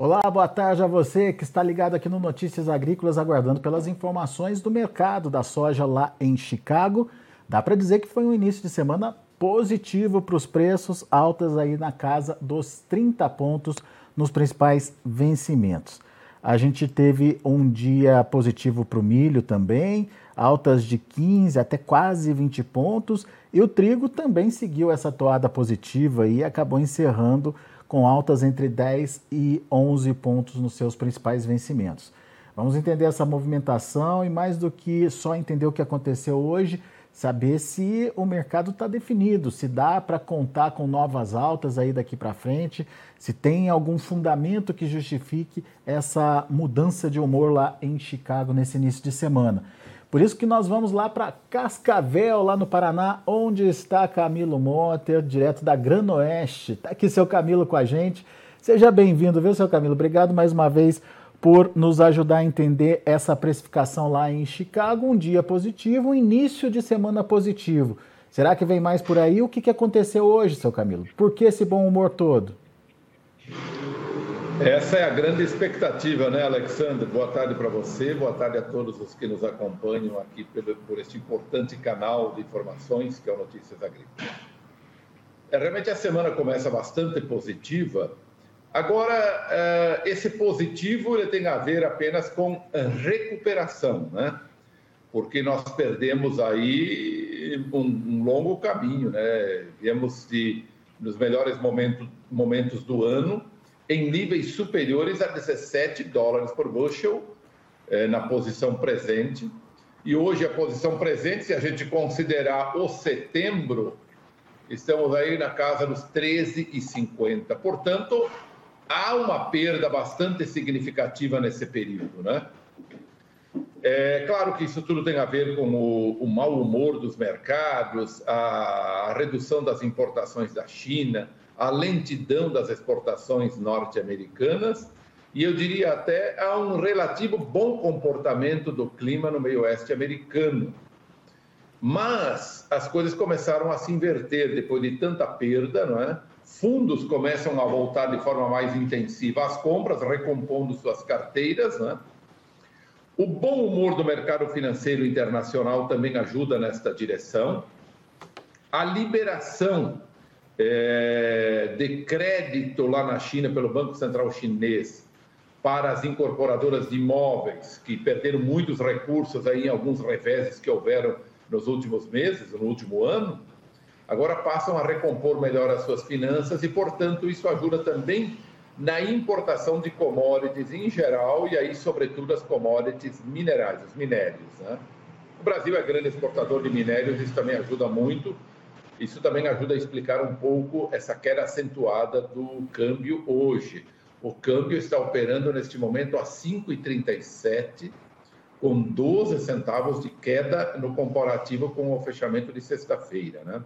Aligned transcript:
Olá, 0.00 0.20
boa 0.30 0.46
tarde 0.46 0.80
a 0.80 0.86
você 0.86 1.32
que 1.32 1.42
está 1.42 1.60
ligado 1.60 1.96
aqui 1.96 2.08
no 2.08 2.20
Notícias 2.20 2.68
Agrícolas, 2.68 3.18
aguardando 3.18 3.58
pelas 3.58 3.88
informações 3.88 4.60
do 4.60 4.70
mercado 4.70 5.28
da 5.28 5.42
soja 5.42 5.84
lá 5.84 6.14
em 6.20 6.36
Chicago. 6.36 7.08
Dá 7.48 7.60
para 7.60 7.74
dizer 7.74 7.98
que 7.98 8.06
foi 8.06 8.24
um 8.24 8.32
início 8.32 8.62
de 8.62 8.68
semana 8.68 9.16
positivo 9.40 10.22
para 10.22 10.36
os 10.36 10.46
preços, 10.46 11.04
altas 11.10 11.58
aí 11.58 11.76
na 11.76 11.90
casa 11.90 12.38
dos 12.40 12.78
30 12.88 13.28
pontos 13.30 13.74
nos 14.16 14.30
principais 14.30 14.94
vencimentos. 15.04 15.98
A 16.40 16.56
gente 16.56 16.86
teve 16.86 17.40
um 17.44 17.68
dia 17.68 18.22
positivo 18.22 18.84
para 18.84 19.00
o 19.00 19.02
milho 19.02 19.42
também, 19.42 20.08
altas 20.36 20.84
de 20.84 20.96
15 20.96 21.58
até 21.58 21.76
quase 21.76 22.32
20 22.32 22.62
pontos, 22.62 23.26
e 23.52 23.60
o 23.60 23.66
trigo 23.66 24.08
também 24.08 24.48
seguiu 24.48 24.92
essa 24.92 25.10
toada 25.10 25.48
positiva 25.48 26.28
e 26.28 26.44
acabou 26.44 26.78
encerrando 26.78 27.52
com 27.88 28.06
altas 28.06 28.42
entre 28.42 28.68
10 28.68 29.22
e 29.32 29.62
11 29.72 30.12
pontos 30.14 30.56
nos 30.56 30.74
seus 30.74 30.94
principais 30.94 31.46
vencimentos. 31.46 32.12
Vamos 32.54 32.76
entender 32.76 33.06
essa 33.06 33.24
movimentação 33.24 34.24
e, 34.24 34.28
mais 34.28 34.58
do 34.58 34.70
que 34.70 35.08
só 35.10 35.34
entender 35.34 35.64
o 35.64 35.72
que 35.72 35.80
aconteceu 35.80 36.36
hoje, 36.36 36.82
saber 37.12 37.58
se 37.58 38.12
o 38.14 38.24
mercado 38.26 38.70
está 38.70 38.86
definido, 38.86 39.50
se 39.50 39.66
dá 39.66 40.00
para 40.00 40.18
contar 40.18 40.72
com 40.72 40.86
novas 40.86 41.34
altas 41.34 41.78
aí 41.78 41.92
daqui 41.92 42.16
para 42.16 42.34
frente, 42.34 42.86
se 43.18 43.32
tem 43.32 43.68
algum 43.68 43.98
fundamento 43.98 44.74
que 44.74 44.86
justifique 44.86 45.64
essa 45.86 46.46
mudança 46.50 47.10
de 47.10 47.18
humor 47.18 47.52
lá 47.52 47.76
em 47.80 47.98
Chicago 47.98 48.52
nesse 48.52 48.76
início 48.76 49.02
de 49.02 49.12
semana. 49.12 49.64
Por 50.10 50.22
isso 50.22 50.36
que 50.36 50.46
nós 50.46 50.66
vamos 50.66 50.90
lá 50.90 51.06
para 51.06 51.34
Cascavel, 51.50 52.42
lá 52.42 52.56
no 52.56 52.66
Paraná, 52.66 53.20
onde 53.26 53.68
está 53.68 54.08
Camilo 54.08 54.58
Monter, 54.58 55.20
direto 55.20 55.62
da 55.62 55.76
Granoeste. 55.76 56.72
Está 56.72 56.90
aqui 56.90 57.10
seu 57.10 57.26
Camilo 57.26 57.66
com 57.66 57.76
a 57.76 57.84
gente. 57.84 58.24
Seja 58.62 58.90
bem-vindo, 58.90 59.38
viu, 59.38 59.54
seu 59.54 59.68
Camilo? 59.68 59.92
Obrigado 59.92 60.32
mais 60.32 60.50
uma 60.50 60.70
vez 60.70 61.02
por 61.42 61.70
nos 61.74 62.00
ajudar 62.00 62.38
a 62.38 62.44
entender 62.44 63.02
essa 63.04 63.36
precificação 63.36 64.10
lá 64.10 64.32
em 64.32 64.46
Chicago. 64.46 65.06
Um 65.06 65.16
dia 65.16 65.42
positivo, 65.42 66.08
um 66.08 66.14
início 66.14 66.70
de 66.70 66.80
semana 66.80 67.22
positivo. 67.22 67.98
Será 68.30 68.56
que 68.56 68.64
vem 68.64 68.80
mais 68.80 69.02
por 69.02 69.18
aí? 69.18 69.42
O 69.42 69.48
que 69.48 69.68
aconteceu 69.68 70.24
hoje, 70.24 70.56
seu 70.56 70.72
Camilo? 70.72 71.04
Por 71.18 71.32
que 71.32 71.44
esse 71.44 71.66
bom 71.66 71.86
humor 71.86 72.08
todo? 72.08 72.54
Essa 74.60 74.96
é 74.96 75.04
a 75.04 75.10
grande 75.10 75.44
expectativa, 75.44 76.28
né, 76.30 76.42
Alexandre? 76.42 77.06
Boa 77.06 77.28
tarde 77.28 77.54
para 77.54 77.68
você, 77.68 78.12
boa 78.12 78.32
tarde 78.32 78.58
a 78.58 78.62
todos 78.62 79.00
os 79.00 79.14
que 79.14 79.24
nos 79.28 79.44
acompanham 79.44 80.18
aqui 80.18 80.42
por, 80.42 80.64
por 80.78 80.98
este 80.98 81.16
importante 81.16 81.76
canal 81.76 82.34
de 82.34 82.40
informações 82.40 83.20
que 83.20 83.30
é 83.30 83.32
o 83.32 83.38
Notícias 83.38 83.80
Agrícolas. 83.80 84.34
É, 85.52 85.58
realmente 85.58 85.88
a 85.90 85.94
semana 85.94 86.32
começa 86.32 86.68
bastante 86.68 87.20
positiva. 87.20 88.16
Agora, 88.74 89.14
é, 89.48 90.02
esse 90.06 90.30
positivo 90.30 91.16
ele 91.16 91.28
tem 91.28 91.46
a 91.46 91.58
ver 91.58 91.84
apenas 91.84 92.28
com 92.28 92.60
recuperação, 93.00 94.10
né? 94.12 94.40
Porque 95.12 95.40
nós 95.40 95.62
perdemos 95.76 96.40
aí 96.40 97.64
um 97.72 98.24
longo 98.24 98.56
caminho, 98.56 99.10
né? 99.10 99.66
Viemos 99.80 100.26
de, 100.28 100.64
nos 100.98 101.16
melhores 101.16 101.60
momentos, 101.60 102.08
momentos 102.28 102.82
do 102.82 103.04
ano 103.04 103.56
em 103.88 104.10
níveis 104.10 104.54
superiores 104.54 105.22
a 105.22 105.28
17 105.28 106.04
dólares 106.04 106.52
por 106.52 106.68
bushel 106.68 107.24
eh, 107.90 108.06
na 108.06 108.20
posição 108.28 108.74
presente. 108.74 109.50
E 110.04 110.14
hoje 110.14 110.44
a 110.44 110.50
posição 110.50 110.98
presente, 110.98 111.44
se 111.44 111.54
a 111.54 111.60
gente 111.60 111.86
considerar 111.86 112.76
o 112.76 112.88
setembro, 112.88 113.96
estamos 114.68 115.14
aí 115.14 115.38
na 115.38 115.50
casa 115.50 115.86
dos 115.86 116.00
13,50. 116.00 117.56
Portanto, 117.56 118.30
há 118.88 119.14
uma 119.14 119.50
perda 119.50 119.88
bastante 119.88 120.46
significativa 120.46 121.40
nesse 121.40 121.66
período, 121.66 122.22
né? 122.22 122.46
É 123.82 124.24
claro 124.26 124.54
que 124.54 124.64
isso 124.64 124.82
tudo 124.82 125.04
tem 125.04 125.18
a 125.18 125.24
ver 125.24 125.56
com 125.56 125.70
o, 125.70 126.22
o 126.22 126.26
mau 126.26 126.60
humor 126.60 126.98
dos 127.00 127.16
mercados, 127.16 128.22
a, 128.26 129.08
a 129.08 129.14
redução 129.14 129.62
das 129.62 129.82
importações 129.82 130.52
da 130.52 130.66
China, 130.66 131.30
a 131.58 131.70
lentidão 131.70 132.50
das 132.50 132.70
exportações 132.70 133.58
norte-americanas 133.58 134.88
e 135.34 135.42
eu 135.42 135.52
diria 135.52 135.92
até 135.92 136.40
a 136.40 136.56
um 136.56 136.80
relativo 136.80 137.36
bom 137.36 137.78
comportamento 137.78 138.72
do 138.72 138.88
clima 138.88 139.30
no 139.30 139.40
meio 139.40 139.62
oeste 139.62 139.92
americano. 139.92 140.72
Mas 141.80 142.66
as 142.70 142.88
coisas 142.88 143.14
começaram 143.14 143.70
a 143.70 143.78
se 143.78 143.92
inverter 143.92 144.54
depois 144.54 144.82
de 144.82 144.96
tanta 144.96 145.26
perda, 145.26 145.84
não 145.84 146.02
é? 146.02 146.18
Fundos 146.44 147.04
começam 147.04 147.60
a 147.60 147.64
voltar 147.66 148.06
de 148.06 148.18
forma 148.22 148.48
mais 148.48 148.74
intensiva 148.74 149.44
às 149.44 149.58
compras, 149.58 150.00
recompondo 150.00 150.74
suas 150.74 151.02
carteiras, 151.02 151.78
né? 151.78 151.98
O 153.16 153.26
bom 153.26 153.66
humor 153.66 153.96
do 153.96 154.04
mercado 154.04 154.48
financeiro 154.48 155.04
internacional 155.04 155.88
também 155.88 156.16
ajuda 156.16 156.58
nesta 156.58 156.94
direção. 156.94 157.64
A 158.72 158.84
liberação 158.84 160.00
é, 160.58 161.74
de 161.78 162.04
crédito 162.04 162.86
lá 162.86 163.04
na 163.04 163.18
China 163.18 163.48
pelo 163.48 163.68
Banco 163.68 163.94
Central 163.94 164.30
Chinês 164.32 165.06
para 165.62 165.92
as 165.92 166.04
incorporadoras 166.04 166.90
de 166.90 166.96
imóveis 166.96 167.80
que 167.84 167.96
perderam 167.96 168.40
muitos 168.40 168.80
recursos 168.80 169.46
aí 169.46 169.66
em 169.66 169.68
alguns 169.68 170.00
reveses 170.00 170.58
que 170.58 170.70
houveram 170.70 171.16
nos 171.50 171.66
últimos 171.66 172.06
meses, 172.08 172.52
no 172.52 172.66
último 172.66 173.04
ano, 173.04 173.40
agora 174.06 174.36
passam 174.36 174.76
a 174.76 174.82
recompor 174.82 175.40
melhor 175.40 175.70
as 175.70 175.82
suas 175.82 176.02
finanças 176.02 176.62
e, 176.62 176.68
portanto, 176.68 177.28
isso 177.28 177.48
ajuda 177.48 177.78
também 177.78 178.36
na 178.76 179.00
importação 179.00 179.80
de 179.80 179.90
commodities 179.90 180.72
em 180.72 180.88
geral 180.90 181.48
e 181.48 181.56
aí, 181.56 181.74
sobretudo, 181.74 182.32
as 182.32 182.42
commodities 182.42 183.20
minerais, 183.24 183.80
os 183.84 183.94
minérios. 183.94 184.58
Né? 184.60 184.78
O 185.40 185.44
Brasil 185.44 185.76
é 185.76 185.82
grande 185.82 186.08
exportador 186.08 186.62
de 186.62 186.70
minérios, 186.70 187.20
isso 187.20 187.34
também 187.34 187.56
ajuda 187.56 187.88
muito 187.88 188.36
isso 189.00 189.20
também 189.20 189.46
ajuda 189.46 189.74
a 189.74 189.76
explicar 189.76 190.22
um 190.22 190.34
pouco 190.34 190.88
essa 190.92 191.14
queda 191.14 191.42
acentuada 191.42 192.20
do 192.20 192.66
câmbio 192.72 193.22
hoje. 193.26 193.86
O 194.20 194.32
câmbio 194.32 194.76
está 194.76 194.98
operando 194.98 195.52
neste 195.52 195.78
momento 195.78 196.16
a 196.16 196.24
5,37, 196.24 197.92
com 198.60 198.82
12 198.82 199.38
centavos 199.38 200.00
de 200.00 200.08
queda 200.08 200.76
no 200.78 200.94
comparativo 200.94 201.70
com 201.70 201.96
o 201.96 202.02
fechamento 202.02 202.52
de 202.52 202.60
sexta-feira. 202.60 203.42
Né? 203.44 203.62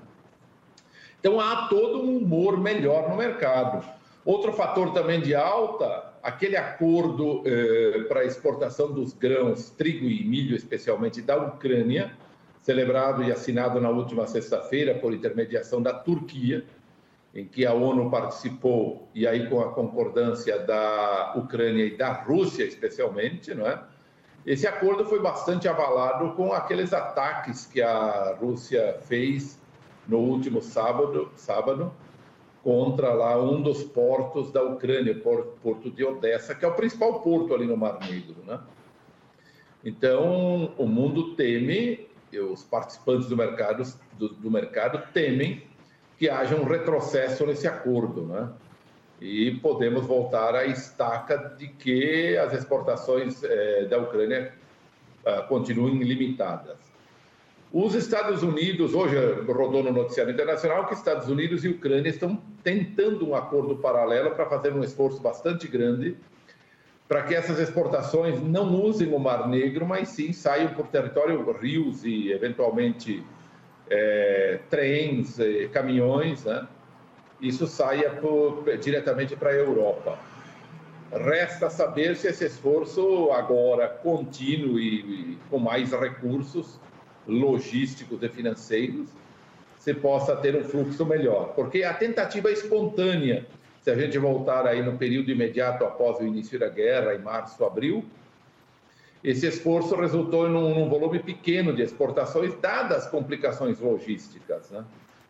Então 1.18 1.40
há 1.40 1.68
todo 1.68 2.02
um 2.02 2.18
humor 2.18 2.60
melhor 2.60 3.08
no 3.08 3.16
mercado. 3.16 3.82
Outro 4.24 4.52
fator 4.52 4.92
também 4.92 5.20
de 5.20 5.34
alta, 5.34 6.12
aquele 6.22 6.56
acordo 6.56 7.42
eh, 7.46 8.04
para 8.06 8.24
exportação 8.24 8.92
dos 8.92 9.12
grãos, 9.14 9.70
trigo 9.70 10.06
e 10.06 10.22
milho, 10.22 10.54
especialmente 10.54 11.22
da 11.22 11.36
Ucrânia, 11.36 12.16
celebrado 12.62 13.22
e 13.24 13.32
assinado 13.32 13.80
na 13.80 13.90
última 13.90 14.26
sexta-feira 14.26 14.94
por 14.94 15.12
intermediação 15.12 15.82
da 15.82 15.92
Turquia, 15.92 16.64
em 17.34 17.44
que 17.44 17.66
a 17.66 17.72
ONU 17.72 18.10
participou 18.10 19.08
e 19.14 19.26
aí 19.26 19.48
com 19.48 19.60
a 19.60 19.72
concordância 19.72 20.58
da 20.60 21.34
Ucrânia 21.36 21.84
e 21.84 21.96
da 21.96 22.12
Rússia 22.12 22.64
especialmente, 22.64 23.52
não 23.54 23.66
é? 23.66 23.82
Esse 24.44 24.66
acordo 24.66 25.04
foi 25.04 25.20
bastante 25.20 25.68
avalado 25.68 26.34
com 26.34 26.52
aqueles 26.52 26.92
ataques 26.92 27.66
que 27.66 27.80
a 27.80 28.36
Rússia 28.40 28.98
fez 29.02 29.60
no 30.06 30.18
último 30.18 30.60
sábado, 30.60 31.30
sábado 31.36 31.92
contra 32.62 33.12
lá 33.12 33.40
um 33.40 33.60
dos 33.60 33.82
portos 33.82 34.52
da 34.52 34.62
Ucrânia, 34.62 35.12
o 35.12 35.42
porto 35.60 35.90
de 35.90 36.04
Odessa, 36.04 36.54
que 36.54 36.64
é 36.64 36.68
o 36.68 36.74
principal 36.74 37.20
porto 37.20 37.54
ali 37.54 37.66
no 37.66 37.76
Mar 37.76 37.98
Negro, 38.00 38.36
né? 38.44 38.60
Então, 39.84 40.72
o 40.78 40.86
mundo 40.86 41.34
teme 41.34 42.06
os 42.40 42.64
participantes 42.64 43.28
do 43.28 43.36
mercado, 43.36 43.82
do, 44.18 44.28
do, 44.30 44.50
mercado 44.50 45.02
temem 45.12 45.62
que 46.18 46.28
haja 46.28 46.56
um 46.56 46.64
retrocesso 46.64 47.46
nesse 47.46 47.66
acordo, 47.66 48.22
né? 48.22 48.48
E 49.20 49.52
podemos 49.62 50.04
voltar 50.06 50.54
à 50.54 50.64
estaca 50.66 51.54
de 51.56 51.68
que 51.68 52.36
as 52.36 52.52
exportações 52.52 53.42
eh, 53.44 53.86
da 53.88 53.98
Ucrânia 53.98 54.52
ah, 55.24 55.42
continuem 55.42 56.02
limitadas. 56.02 56.76
Os 57.72 57.94
Estados 57.94 58.42
Unidos, 58.42 58.92
hoje 58.92 59.16
rodou 59.46 59.82
no 59.82 59.92
noticiário 59.92 60.32
internacional 60.32 60.86
que 60.86 60.94
Estados 60.94 61.28
Unidos 61.28 61.64
e 61.64 61.68
Ucrânia 61.68 62.10
estão 62.10 62.36
tentando 62.62 63.26
um 63.26 63.34
acordo 63.34 63.76
paralelo 63.76 64.32
para 64.32 64.44
fazer 64.46 64.74
um 64.74 64.82
esforço 64.82 65.22
bastante 65.22 65.66
grande 65.68 66.16
para 67.12 67.24
que 67.24 67.34
essas 67.34 67.58
exportações 67.58 68.42
não 68.42 68.74
usem 68.82 69.12
o 69.12 69.18
Mar 69.18 69.46
Negro, 69.46 69.84
mas 69.84 70.08
sim 70.08 70.32
saiam 70.32 70.72
por 70.72 70.86
território 70.86 71.44
rios 71.52 72.06
e, 72.06 72.32
eventualmente, 72.32 73.22
é, 73.90 74.60
trens, 74.70 75.38
é, 75.38 75.68
caminhões, 75.68 76.42
né? 76.46 76.66
isso 77.38 77.66
saia 77.66 78.08
por, 78.08 78.64
diretamente 78.78 79.36
para 79.36 79.50
a 79.50 79.52
Europa. 79.52 80.18
Resta 81.12 81.68
saber 81.68 82.16
se 82.16 82.28
esse 82.28 82.46
esforço 82.46 83.30
agora 83.30 83.88
contínuo 83.88 84.78
e, 84.78 85.32
e 85.32 85.38
com 85.50 85.58
mais 85.58 85.92
recursos 85.92 86.80
logísticos 87.28 88.22
e 88.22 88.28
financeiros, 88.30 89.10
se 89.78 89.92
possa 89.92 90.34
ter 90.34 90.56
um 90.56 90.64
fluxo 90.64 91.04
melhor. 91.04 91.52
Porque 91.54 91.82
a 91.82 91.92
tentativa 91.92 92.50
espontânea 92.50 93.46
Se 93.82 93.90
a 93.90 93.96
gente 93.96 94.16
voltar 94.16 94.64
aí 94.64 94.80
no 94.80 94.96
período 94.96 95.30
imediato 95.30 95.84
após 95.84 96.18
o 96.20 96.22
início 96.22 96.58
da 96.58 96.68
guerra, 96.68 97.14
em 97.14 97.18
março, 97.18 97.64
abril, 97.64 98.04
esse 99.24 99.46
esforço 99.46 99.96
resultou 99.96 100.48
em 100.48 100.54
um, 100.54 100.88
volume 100.88 101.18
pequeno 101.18 101.74
de 101.74 101.82
exportações, 101.82 102.54
dadas 102.60 103.04
as 103.04 103.10
complicações 103.10 103.80
logísticas. 103.80 104.70
Né? 104.70 104.84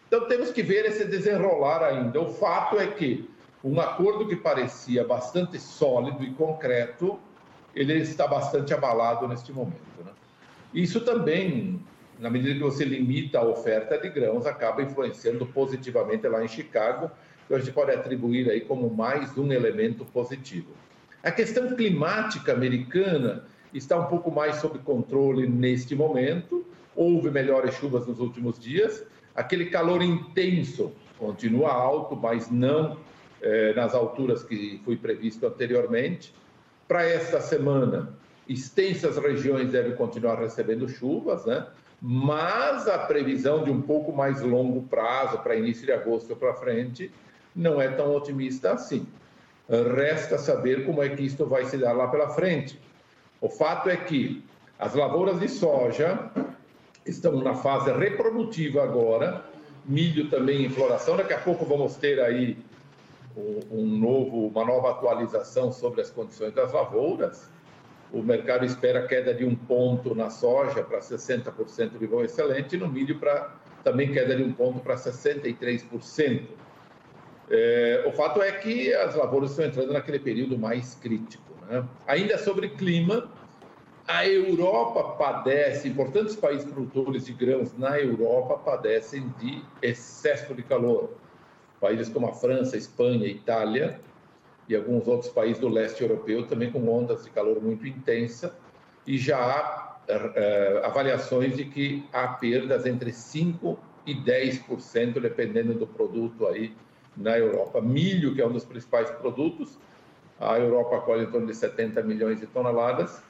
Então, 0.06 0.28
temos 0.28 0.50
que 0.50 0.62
ver 0.62 0.84
esse 0.84 1.06
desenrolar 1.06 1.82
ainda. 1.82 2.20
O 2.20 2.30
fato 2.30 2.78
é 2.78 2.86
que 2.86 3.28
um 3.64 3.80
acordo 3.80 4.28
que 4.28 4.36
parecia 4.36 5.02
bastante 5.02 5.58
sólido 5.58 6.22
e 6.22 6.30
concreto, 6.32 7.18
ele 7.74 7.94
está 7.94 8.26
bastante 8.26 8.74
abalado 8.74 9.26
neste 9.28 9.50
momento. 9.50 10.04
Né? 10.04 10.12
Isso 10.74 11.00
também, 11.00 11.80
na 12.18 12.28
medida 12.28 12.54
que 12.54 12.62
você 12.62 12.84
limita 12.84 13.38
a 13.38 13.44
oferta 13.44 13.96
de 13.98 14.10
grãos, 14.10 14.46
acaba 14.46 14.82
influenciando 14.82 15.46
positivamente 15.46 16.28
lá 16.28 16.44
em 16.44 16.48
Chicago, 16.48 17.10
que 17.46 17.54
a 17.54 17.58
gente 17.58 17.72
pode 17.72 17.90
atribuir 17.90 18.50
aí 18.50 18.60
como 18.60 18.88
mais 18.88 19.36
um 19.36 19.52
elemento 19.52 20.04
positivo. 20.06 20.72
A 21.22 21.30
questão 21.30 21.74
climática 21.76 22.52
americana 22.52 23.44
está 23.72 23.98
um 23.98 24.06
pouco 24.06 24.30
mais 24.30 24.56
sob 24.56 24.78
controle 24.80 25.46
neste 25.46 25.94
momento. 25.94 26.64
Houve 26.94 27.30
melhores 27.30 27.74
chuvas 27.74 28.06
nos 28.06 28.18
últimos 28.18 28.58
dias. 28.58 29.04
Aquele 29.34 29.66
calor 29.66 30.02
intenso 30.02 30.92
continua 31.18 31.72
alto, 31.72 32.16
mas 32.16 32.50
não 32.50 32.98
eh, 33.40 33.72
nas 33.74 33.94
alturas 33.94 34.42
que 34.42 34.80
foi 34.84 34.96
previsto 34.96 35.46
anteriormente. 35.46 36.34
Para 36.86 37.04
esta 37.04 37.40
semana, 37.40 38.14
extensas 38.48 39.16
regiões 39.16 39.70
devem 39.70 39.94
continuar 39.94 40.38
recebendo 40.38 40.88
chuvas, 40.88 41.46
né? 41.46 41.66
mas 42.00 42.88
a 42.88 42.98
previsão 42.98 43.62
de 43.62 43.70
um 43.70 43.80
pouco 43.80 44.12
mais 44.12 44.40
longo 44.40 44.82
prazo, 44.82 45.38
para 45.38 45.54
início 45.54 45.86
de 45.86 45.92
agosto 45.92 46.34
para 46.34 46.52
frente, 46.54 47.12
não 47.54 47.80
é 47.80 47.88
tão 47.88 48.14
otimista 48.14 48.72
assim. 48.72 49.06
Resta 49.68 50.38
saber 50.38 50.84
como 50.84 51.02
é 51.02 51.08
que 51.08 51.22
isto 51.22 51.46
vai 51.46 51.64
se 51.64 51.78
dar 51.78 51.92
lá 51.92 52.08
pela 52.08 52.30
frente. 52.30 52.80
O 53.40 53.48
fato 53.48 53.88
é 53.88 53.96
que 53.96 54.44
as 54.78 54.94
lavouras 54.94 55.40
de 55.40 55.48
soja 55.48 56.30
estão 57.06 57.40
na 57.42 57.54
fase 57.54 57.90
reprodutiva 57.92 58.82
agora, 58.82 59.44
milho 59.84 60.28
também 60.28 60.64
em 60.64 60.70
floração. 60.70 61.16
Daqui 61.16 61.32
a 61.32 61.38
pouco 61.38 61.64
vamos 61.64 61.96
ter 61.96 62.20
aí 62.20 62.56
um 63.70 63.86
novo, 63.86 64.48
uma 64.48 64.64
nova 64.64 64.90
atualização 64.90 65.72
sobre 65.72 66.02
as 66.02 66.10
condições 66.10 66.52
das 66.52 66.72
lavouras. 66.72 67.48
O 68.12 68.22
mercado 68.22 68.64
espera 68.64 69.06
queda 69.06 69.32
de 69.32 69.44
um 69.44 69.54
ponto 69.54 70.14
na 70.14 70.28
soja 70.28 70.82
para 70.82 71.00
60% 71.00 71.98
de 71.98 72.06
bom 72.06 72.22
excelente, 72.22 72.76
e 72.76 72.78
no 72.78 72.88
milho 72.88 73.18
para 73.18 73.54
também 73.82 74.12
queda 74.12 74.36
de 74.36 74.42
um 74.42 74.52
ponto 74.52 74.80
para 74.80 74.96
63%. 74.96 76.42
É, 77.54 78.02
o 78.06 78.12
fato 78.12 78.40
é 78.40 78.50
que 78.50 78.94
as 78.94 79.14
lavouras 79.14 79.50
estão 79.50 79.66
entrando 79.66 79.92
naquele 79.92 80.18
período 80.18 80.58
mais 80.58 80.94
crítico. 80.94 81.52
Né? 81.68 81.86
Ainda 82.06 82.38
sobre 82.38 82.70
clima, 82.70 83.30
a 84.08 84.26
Europa 84.26 85.16
padece, 85.18 85.86
importantes 85.86 86.34
países 86.34 86.64
produtores 86.64 87.26
de 87.26 87.34
grãos 87.34 87.76
na 87.76 88.00
Europa 88.00 88.56
padecem 88.56 89.28
de 89.38 89.62
excesso 89.82 90.54
de 90.54 90.62
calor. 90.62 91.10
Países 91.78 92.08
como 92.08 92.26
a 92.26 92.32
França, 92.32 92.74
Espanha, 92.74 93.26
Itália 93.26 94.00
e 94.66 94.74
alguns 94.74 95.06
outros 95.06 95.30
países 95.30 95.58
do 95.58 95.68
leste 95.68 96.02
europeu 96.02 96.46
também 96.46 96.72
com 96.72 96.88
ondas 96.88 97.24
de 97.24 97.30
calor 97.30 97.62
muito 97.62 97.86
intensa 97.86 98.56
e 99.06 99.18
já 99.18 99.38
há 99.38 100.00
é, 100.08 100.82
avaliações 100.84 101.54
de 101.54 101.66
que 101.66 102.08
há 102.14 102.28
perdas 102.28 102.86
entre 102.86 103.12
5 103.12 103.78
e 104.06 104.14
10%, 104.14 105.20
dependendo 105.20 105.74
do 105.74 105.86
produto 105.86 106.46
aí 106.46 106.74
na 107.16 107.38
Europa. 107.38 107.80
Milho, 107.80 108.34
que 108.34 108.40
é 108.40 108.46
um 108.46 108.52
dos 108.52 108.64
principais 108.64 109.10
produtos, 109.10 109.78
a 110.40 110.58
Europa 110.58 111.00
colhe 111.00 111.24
em 111.24 111.30
torno 111.30 111.46
de 111.46 111.54
70 111.54 112.02
milhões 112.02 112.40
de 112.40 112.46
toneladas, 112.46 113.22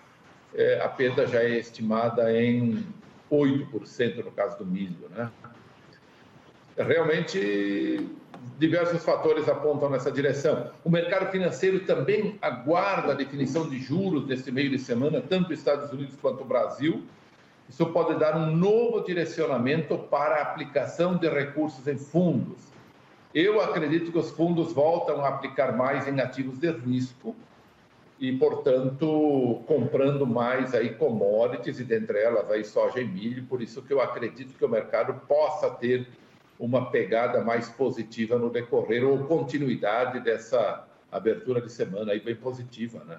é, 0.55 0.81
a 0.81 0.89
perda 0.89 1.27
já 1.27 1.43
é 1.43 1.59
estimada 1.59 2.33
em 2.33 2.87
8% 3.31 4.25
no 4.25 4.31
caso 4.33 4.59
do 4.59 4.67
milho. 4.67 5.09
Né? 5.11 5.31
Realmente, 6.77 8.09
diversos 8.59 9.05
fatores 9.05 9.49
apontam 9.49 9.91
nessa 9.91 10.11
direção. 10.11 10.71
O 10.85 10.91
mercado 10.91 11.31
financeiro 11.31 11.81
também 11.81 12.39
aguarda 12.41 13.13
a 13.13 13.15
definição 13.15 13.69
de 13.69 13.79
juros 13.79 14.27
neste 14.27 14.51
meio 14.51 14.71
de 14.71 14.79
semana, 14.79 15.21
tanto 15.21 15.53
Estados 15.53 15.93
Unidos 15.93 16.17
quanto 16.21 16.43
o 16.43 16.47
Brasil. 16.47 17.03
Isso 17.69 17.87
pode 17.87 18.19
dar 18.19 18.37
um 18.37 18.55
novo 18.55 19.01
direcionamento 19.05 19.97
para 19.99 20.37
a 20.37 20.43
aplicação 20.43 21.17
de 21.17 21.29
recursos 21.29 21.87
em 21.87 21.97
fundos 21.97 22.72
eu 23.35 23.61
acredito 23.61 24.13
que 24.13 24.19
os 24.19 24.31
fundos 24.31 24.73
voltam 24.73 25.25
a 25.25 25.29
aplicar 25.29 25.77
mais 25.77 26.07
em 26.07 26.21
ativos 26.21 26.59
de 26.59 26.71
risco 26.71 27.35
e, 28.21 28.33
portanto, 28.33 29.63
comprando 29.67 30.27
mais 30.27 30.75
aí 30.75 30.91
commodities 30.95 31.81
e 31.81 31.85
dentre 31.85 32.19
elas 32.19 32.51
aí 32.51 32.65
soja 32.65 33.01
e 33.01 33.05
milho. 33.05 33.45
Por 33.45 33.61
isso 33.63 33.83
que 33.83 33.93
eu 33.93 34.01
acredito 34.01 34.57
que 34.57 34.65
o 34.65 34.69
mercado 34.69 35.15
possa 35.27 35.71
ter 35.71 36.07
uma 36.59 36.91
pegada 36.91 37.43
mais 37.43 37.69
positiva 37.69 38.39
no 38.39 38.49
decorrer 38.49 39.05
ou 39.05 39.25
continuidade 39.25 40.21
dessa 40.21 40.87
abertura 41.11 41.61
de 41.61 41.73
semana 41.73 42.13
aí 42.13 42.21
bem 42.21 42.37
positiva, 42.37 43.03
né? 43.05 43.19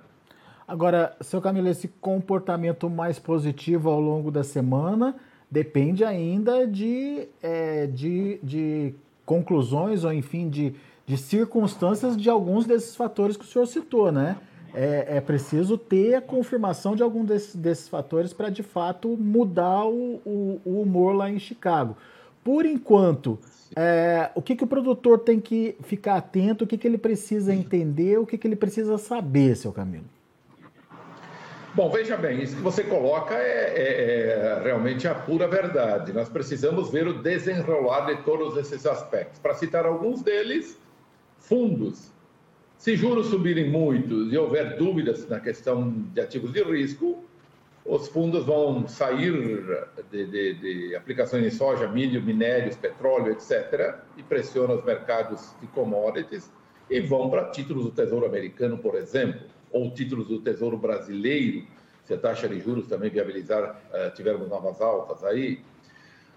Agora, 0.65 1.15
seu 1.19 1.41
Camilo, 1.41 1.67
esse 1.67 1.89
comportamento 1.89 2.89
mais 2.89 3.19
positivo 3.19 3.89
ao 3.89 3.99
longo 3.99 4.31
da 4.31 4.43
semana 4.43 5.15
depende 5.51 6.05
ainda 6.05 6.65
de, 6.65 7.27
é, 7.41 7.85
de, 7.85 8.39
de 8.41 8.95
conclusões 9.25 10.03
ou, 10.03 10.13
enfim, 10.13 10.49
de, 10.49 10.73
de 11.05 11.17
circunstâncias 11.17 12.17
de 12.17 12.29
alguns 12.29 12.65
desses 12.65 12.95
fatores 12.95 13.37
que 13.37 13.43
o 13.43 13.47
senhor 13.47 13.65
citou, 13.65 14.11
né? 14.11 14.37
É, 14.73 15.17
é 15.17 15.21
preciso 15.21 15.77
ter 15.77 16.15
a 16.15 16.21
confirmação 16.21 16.95
de 16.95 17.03
algum 17.03 17.23
desses, 17.23 17.55
desses 17.55 17.87
fatores 17.87 18.33
para, 18.33 18.49
de 18.49 18.63
fato, 18.63 19.09
mudar 19.09 19.85
o, 19.85 20.19
o, 20.25 20.61
o, 20.65 20.81
humor 20.81 21.15
lá 21.15 21.29
em 21.29 21.37
Chicago. 21.37 21.95
Por 22.43 22.65
enquanto, 22.65 23.37
é, 23.75 24.31
o 24.33 24.41
que, 24.41 24.55
que 24.55 24.63
o 24.63 24.67
produtor 24.67 25.19
tem 25.19 25.39
que 25.39 25.75
ficar 25.83 26.15
atento, 26.15 26.63
o 26.63 26.67
que, 26.67 26.77
que 26.77 26.87
ele 26.87 26.97
precisa 26.97 27.53
entender, 27.53 28.17
o 28.17 28.25
que, 28.25 28.35
que 28.35 28.47
ele 28.47 28.55
precisa 28.55 28.97
saber, 28.97 29.55
seu 29.55 29.71
Camilo? 29.71 30.05
Bom, 31.75 31.89
veja 31.89 32.15
bem, 32.15 32.39
isso 32.39 32.55
que 32.55 32.61
você 32.61 32.83
coloca 32.83 33.33
é, 33.33 33.73
é, 33.75 34.59
é, 34.59 34.61
realmente 34.63 35.07
a 35.07 35.15
pura 35.15 35.47
verdade. 35.47 36.13
Nós 36.13 36.29
precisamos 36.29 36.91
ver 36.91 37.07
o 37.07 37.13
desenrolar 37.23 38.05
de 38.05 38.21
todos 38.21 38.55
esses 38.57 38.85
aspectos. 38.85 39.39
Para 39.39 39.55
citar 39.55 39.83
alguns 39.83 40.21
deles, 40.21 40.79
fundos. 41.39 42.11
Se 42.77 42.95
juros 42.95 43.27
subirem 43.27 43.71
muito 43.71 44.31
e 44.31 44.37
houver 44.37 44.77
dúvidas 44.77 45.27
na 45.27 45.39
questão 45.39 45.91
de 46.13 46.21
ativos 46.21 46.53
de 46.53 46.61
risco, 46.61 47.23
os 47.83 48.07
fundos 48.07 48.45
vão 48.45 48.87
sair 48.87 49.33
de, 50.11 50.25
de, 50.27 50.53
de 50.53 50.95
aplicações 50.95 51.43
em 51.43 51.49
soja, 51.49 51.87
milho, 51.87 52.21
minérios, 52.21 52.75
petróleo, 52.75 53.31
etc., 53.31 53.95
e 54.15 54.21
pressionam 54.21 54.75
os 54.75 54.85
mercados 54.85 55.55
de 55.59 55.65
commodities 55.65 56.51
e 56.87 56.99
vão 56.99 57.31
para 57.31 57.45
títulos 57.45 57.85
do 57.85 57.91
Tesouro 57.91 58.27
Americano, 58.27 58.77
por 58.77 58.93
exemplo 58.93 59.52
ou 59.73 59.91
títulos 59.91 60.27
do 60.27 60.39
Tesouro 60.39 60.77
Brasileiro, 60.77 61.67
se 62.05 62.13
a 62.13 62.17
taxa 62.17 62.47
de 62.47 62.59
juros 62.59 62.87
também 62.87 63.09
viabilizar, 63.09 63.81
eh, 63.91 64.09
tivermos 64.11 64.47
novas 64.47 64.79
altas 64.79 65.23
aí. 65.23 65.61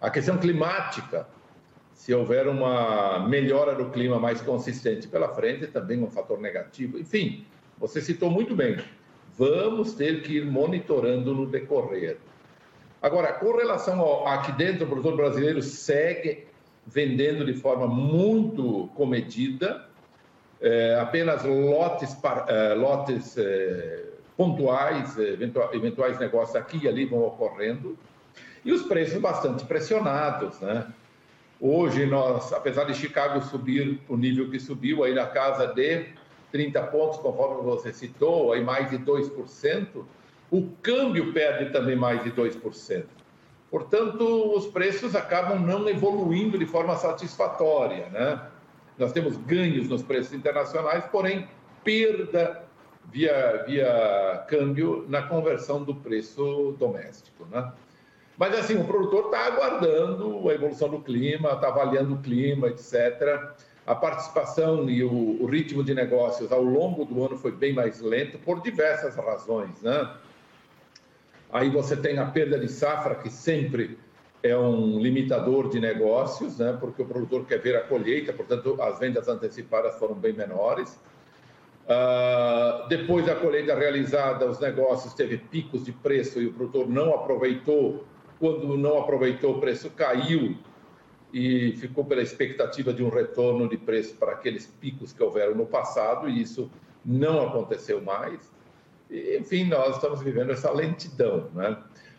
A 0.00 0.11
questão 0.11 0.38
climática, 0.38 1.28
se 1.93 2.14
houver 2.14 2.49
uma 2.49 3.21
melhora 3.28 3.75
do 3.75 3.90
clima 3.90 4.19
mais 4.19 4.40
consistente 4.40 5.07
pela 5.07 5.28
frente, 5.28 5.66
também 5.66 6.02
um 6.02 6.11
fator 6.11 6.40
negativo. 6.40 6.99
Enfim, 6.99 7.45
você 7.78 8.00
citou 8.00 8.31
muito 8.31 8.55
bem. 8.55 8.78
Vamos 9.37 9.95
ter 9.95 10.23
que 10.23 10.38
ir 10.38 10.47
monitorando 10.47 11.35
no 11.35 11.47
decorrer. 11.47 12.19
Agora, 13.02 13.33
com 13.35 13.55
relação 13.55 14.00
ao 14.00 14.26
aqui 14.26 14.52
dentro, 14.52 14.85
o 14.85 14.88
produtor 14.88 15.16
brasileiro 15.16 15.62
segue 15.62 16.47
vendendo 16.87 17.45
de 17.45 17.55
forma 17.55 17.87
muito 17.87 18.88
comedida, 18.95 19.86
é, 20.60 20.98
apenas 21.00 21.44
lotes, 21.44 22.16
é, 22.48 22.75
lotes 22.75 23.36
é, 23.38 24.04
pontuais, 24.36 25.16
eventuais 25.18 26.18
negócios 26.18 26.56
aqui 26.56 26.80
e 26.82 26.88
ali 26.88 27.04
vão 27.04 27.25
ocorrendo, 27.25 27.96
e 28.64 28.72
os 28.72 28.82
preços 28.82 29.20
bastante 29.20 29.64
pressionados, 29.64 30.60
né? 30.60 30.86
Hoje, 31.58 32.04
nós, 32.04 32.52
apesar 32.52 32.84
de 32.84 32.92
Chicago 32.94 33.40
subir 33.40 33.98
o 34.08 34.16
nível 34.16 34.50
que 34.50 34.60
subiu, 34.60 35.04
aí 35.04 35.14
na 35.14 35.26
casa 35.26 35.66
de 35.68 36.06
30 36.52 36.82
pontos, 36.84 37.18
conforme 37.18 37.62
você 37.62 37.92
citou, 37.92 38.52
aí 38.52 38.62
mais 38.62 38.90
de 38.90 38.98
2%, 38.98 40.04
o 40.50 40.68
câmbio 40.82 41.32
perde 41.32 41.70
também 41.72 41.96
mais 41.96 42.22
de 42.22 42.30
2%. 42.30 43.04
Portanto, 43.70 44.52
os 44.54 44.66
preços 44.66 45.14
acabam 45.14 45.58
não 45.58 45.88
evoluindo 45.88 46.58
de 46.58 46.66
forma 46.66 46.94
satisfatória, 46.96 48.08
né? 48.10 48.40
Nós 48.99 49.12
temos 49.12 49.37
ganhos 49.37 49.88
nos 49.88 50.03
preços 50.03 50.33
internacionais, 50.33 51.05
porém, 51.07 51.49
perda 51.85 52.65
via, 53.12 53.65
via 53.67 54.45
câmbio 54.49 55.05
na 55.09 55.23
conversão 55.23 55.83
do 55.83 55.95
preço 55.95 56.75
doméstico. 56.79 57.47
Né? 57.50 57.73
Mas, 58.38 58.55
assim, 58.55 58.76
o 58.79 58.85
produtor 58.85 59.26
está 59.26 59.47
aguardando 59.47 60.49
a 60.49 60.55
evolução 60.55 60.88
do 60.88 61.00
clima, 61.00 61.53
está 61.53 61.69
avaliando 61.69 62.15
o 62.15 62.19
clima, 62.19 62.69
etc. 62.69 63.55
a 63.87 63.95
participação 63.95 64.88
e 64.91 65.03
o, 65.03 65.43
o, 65.43 65.47
ritmo 65.47 65.83
de 65.83 65.95
negócios 65.95 66.53
ao 66.53 66.62
longo 66.62 67.05
do 67.05 67.25
ano 67.25 67.37
foi 67.37 67.53
bem 67.53 67.73
mais 67.73 68.00
lento 68.00 68.38
por 68.38 68.61
diversas 68.61 69.17
razões, 69.17 69.81
né? 69.83 70.15
Aí 71.53 71.71
você 71.71 71.97
tem 71.97 72.19
a 72.19 72.26
perda 72.26 72.59
de 72.59 72.69
safra, 72.69 73.15
que 73.15 73.31
sempre 73.31 73.99
é 74.43 74.57
um 74.57 74.99
limitador 74.99 75.69
de 75.69 75.81
negócios, 75.81 76.59
né? 76.59 76.76
Porque 76.78 77.02
o 77.02 77.07
produtor 77.07 77.45
quer 77.47 77.59
ver 77.61 77.76
a 77.76 77.83
colheita, 77.83 78.33
portanto, 78.33 78.81
as 78.81 78.99
vendas 78.99 79.28
antecipadas 79.28 79.99
foram 79.99 80.14
bem 80.14 80.33
menores. 80.33 80.99
Uh, 81.87 82.88
depois 82.88 83.25
da 83.25 83.37
colheita 83.37 83.75
realizada, 83.75 84.49
os 84.49 84.59
negócios 84.59 85.14
teve 85.14 85.38
picos 85.38 85.85
de 85.85 85.93
preço 85.93 86.40
e 86.40 86.47
o 86.47 86.52
produtor 86.52 86.88
não 86.88 87.14
aproveitou. 87.14 88.05
Quando 88.38 88.76
não 88.76 88.99
aproveitou, 88.99 89.57
o 89.57 89.61
preço 89.61 89.90
caiu 89.90 90.57
e 91.33 91.73
ficou 91.76 92.05
pela 92.05 92.23
expectativa 92.23 92.93
de 92.93 93.02
um 93.02 93.09
retorno 93.09 93.69
de 93.69 93.76
preço 93.76 94.14
para 94.16 94.33
aqueles 94.33 94.66
picos 94.66 95.12
que 95.12 95.23
houveram 95.23 95.55
no 95.55 95.66
passado, 95.66 96.28
e 96.28 96.40
isso 96.40 96.71
não 97.05 97.47
aconteceu 97.47 98.00
mais. 98.02 98.52
E, 99.11 99.37
enfim, 99.38 99.64
nós 99.64 99.97
estamos 99.97 100.23
vivendo 100.23 100.50
essa 100.50 100.71
lentidão. 100.71 101.49
Né? 101.55 101.76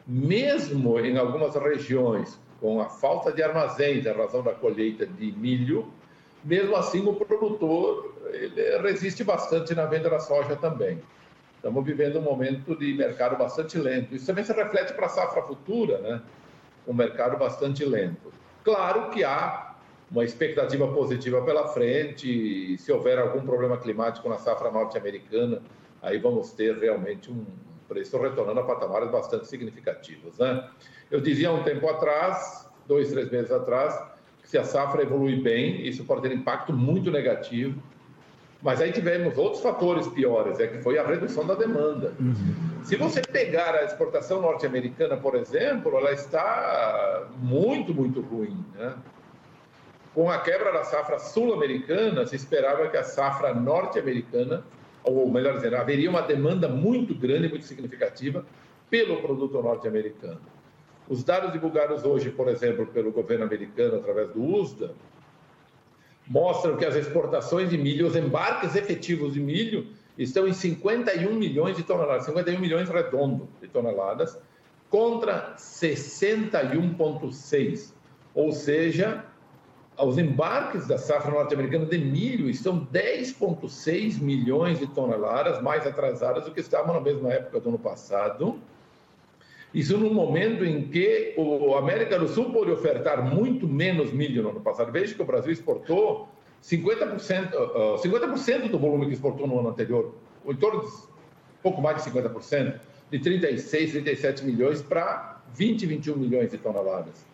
Mesmo 0.07 0.99
em 0.99 1.17
algumas 1.17 1.53
regiões, 1.55 2.39
com 2.61 2.79
a 2.79 2.87
falta 2.87 3.31
de 3.31 3.43
armazéns 3.43 4.05
em 4.05 4.11
razão 4.11 4.41
da 4.41 4.53
colheita 4.53 5.05
de 5.05 5.31
milho, 5.33 5.91
mesmo 6.43 6.75
assim 6.75 7.05
o 7.05 7.13
produtor 7.13 8.15
resiste 8.81 9.23
bastante 9.23 9.75
na 9.75 9.85
venda 9.85 10.09
da 10.09 10.19
soja 10.19 10.55
também. 10.55 11.01
Estamos 11.57 11.83
vivendo 11.83 12.19
um 12.19 12.21
momento 12.21 12.77
de 12.77 12.93
mercado 12.93 13.35
bastante 13.35 13.77
lento. 13.77 14.15
Isso 14.15 14.25
também 14.25 14.43
se 14.43 14.53
reflete 14.53 14.93
para 14.93 15.07
a 15.07 15.09
safra 15.09 15.41
futura, 15.41 15.97
né? 15.97 16.21
Um 16.87 16.93
mercado 16.93 17.35
bastante 17.37 17.83
lento. 17.83 18.31
Claro 18.63 19.09
que 19.09 19.23
há 19.23 19.75
uma 20.09 20.23
expectativa 20.23 20.87
positiva 20.87 21.41
pela 21.41 21.67
frente. 21.67 22.77
Se 22.77 22.91
houver 22.91 23.19
algum 23.19 23.41
problema 23.41 23.77
climático 23.77 24.29
na 24.29 24.37
safra 24.37 24.71
norte-americana, 24.71 25.61
aí 26.01 26.17
vamos 26.17 26.53
ter 26.53 26.77
realmente 26.77 27.29
um 27.29 27.43
preço 27.87 28.17
retornando 28.19 28.59
a 28.59 28.63
patamares 28.63 29.09
bastante 29.09 29.47
significativos. 29.47 30.37
Né? 30.37 30.67
Eu 31.09 31.21
dizia 31.21 31.51
um 31.51 31.63
tempo 31.63 31.87
atrás, 31.89 32.69
dois, 32.87 33.09
três 33.09 33.29
meses 33.31 33.51
atrás, 33.51 33.99
que 34.41 34.49
se 34.49 34.57
a 34.57 34.63
safra 34.63 35.01
evolui 35.01 35.41
bem, 35.41 35.85
isso 35.85 36.05
pode 36.05 36.21
ter 36.21 36.31
impacto 36.31 36.73
muito 36.73 37.11
negativo. 37.11 37.81
Mas 38.61 38.81
aí 38.81 38.91
tivemos 38.91 39.37
outros 39.37 39.61
fatores 39.61 40.07
piores, 40.07 40.59
é 40.59 40.67
que 40.67 40.79
foi 40.79 40.97
a 40.97 41.05
redução 41.05 41.45
da 41.45 41.53
demanda. 41.53 42.13
Uhum. 42.19 42.83
Se 42.83 42.95
você 42.95 43.21
pegar 43.21 43.75
a 43.75 43.83
exportação 43.83 44.41
norte-americana, 44.41 45.15
por 45.15 45.35
exemplo, 45.35 45.95
ela 45.95 46.11
está 46.11 47.27
muito, 47.37 47.93
muito 47.93 48.19
ruim. 48.21 48.65
Né? 48.75 48.95
Com 50.13 50.31
a 50.31 50.39
quebra 50.39 50.73
da 50.73 50.83
safra 50.83 51.19
sul-americana, 51.19 52.25
se 52.25 52.35
esperava 52.35 52.87
que 52.87 52.97
a 52.97 53.03
safra 53.03 53.53
norte-americana, 53.53 54.63
ou 55.07 55.29
melhor 55.29 55.55
dizendo, 55.55 55.75
haveria 55.75 56.09
uma 56.09 56.21
demanda 56.21 56.67
muito 56.67 57.15
grande, 57.15 57.47
muito 57.47 57.65
significativa 57.65 58.45
pelo 58.89 59.21
produto 59.21 59.61
norte-americano. 59.61 60.41
Os 61.07 61.23
dados 61.23 61.53
divulgados 61.53 62.03
hoje, 62.03 62.29
por 62.29 62.49
exemplo, 62.49 62.85
pelo 62.87 63.11
governo 63.11 63.45
americano 63.45 63.95
através 63.97 64.29
do 64.29 64.43
USDA, 64.43 64.93
mostram 66.27 66.75
que 66.75 66.85
as 66.85 66.95
exportações 66.95 67.69
de 67.69 67.77
milho, 67.77 68.07
os 68.07 68.15
embarques 68.15 68.75
efetivos 68.75 69.33
de 69.33 69.39
milho, 69.39 69.87
estão 70.17 70.47
em 70.47 70.53
51 70.53 71.33
milhões 71.33 71.77
de 71.77 71.83
toneladas, 71.83 72.25
51 72.25 72.59
milhões 72.59 72.89
redondo 72.89 73.47
de 73.61 73.69
toneladas, 73.69 74.37
contra 74.89 75.55
61,6. 75.57 77.93
Ou 78.33 78.51
seja, 78.51 79.23
os 80.05 80.17
embarques 80.17 80.87
da 80.87 80.97
safra 80.97 81.31
norte-americana 81.31 81.85
de 81.85 81.97
milho 81.97 82.49
estão 82.49 82.85
10,6 82.85 84.21
milhões 84.21 84.79
de 84.79 84.87
toneladas 84.87 85.61
mais 85.61 85.87
atrasadas 85.87 86.45
do 86.45 86.51
que 86.51 86.59
estavam 86.59 86.93
na 86.93 87.01
mesma 87.01 87.33
época 87.33 87.59
do 87.59 87.69
ano 87.69 87.79
passado. 87.79 88.59
Isso 89.73 89.97
no 89.97 90.13
momento 90.13 90.63
em 90.63 90.87
que 90.87 91.33
o 91.35 91.75
América 91.75 92.17
do 92.17 92.27
Sul 92.27 92.51
pôde 92.51 92.71
ofertar 92.71 93.23
muito 93.23 93.67
menos 93.67 94.11
milho 94.13 94.43
no 94.43 94.49
ano 94.49 94.61
passado. 94.61 94.91
Veja 94.91 95.13
que 95.13 95.21
o 95.21 95.25
Brasil 95.25 95.51
exportou 95.51 96.29
50%, 96.63 97.53
uh, 97.53 98.01
50% 98.01 98.69
do 98.69 98.79
volume 98.79 99.07
que 99.07 99.13
exportou 99.13 99.47
no 99.47 99.59
ano 99.59 99.69
anterior, 99.69 100.15
em 100.45 100.55
torno 100.55 100.81
de 100.81 100.87
pouco 101.61 101.81
mais 101.81 102.03
de 102.03 102.09
50%, 102.09 102.79
de 103.11 103.19
36, 103.19 103.91
37 103.91 104.45
milhões 104.45 104.81
para 104.81 105.41
20, 105.53 105.85
21 105.85 106.15
milhões 106.15 106.51
de 106.51 106.57
toneladas. 106.57 107.26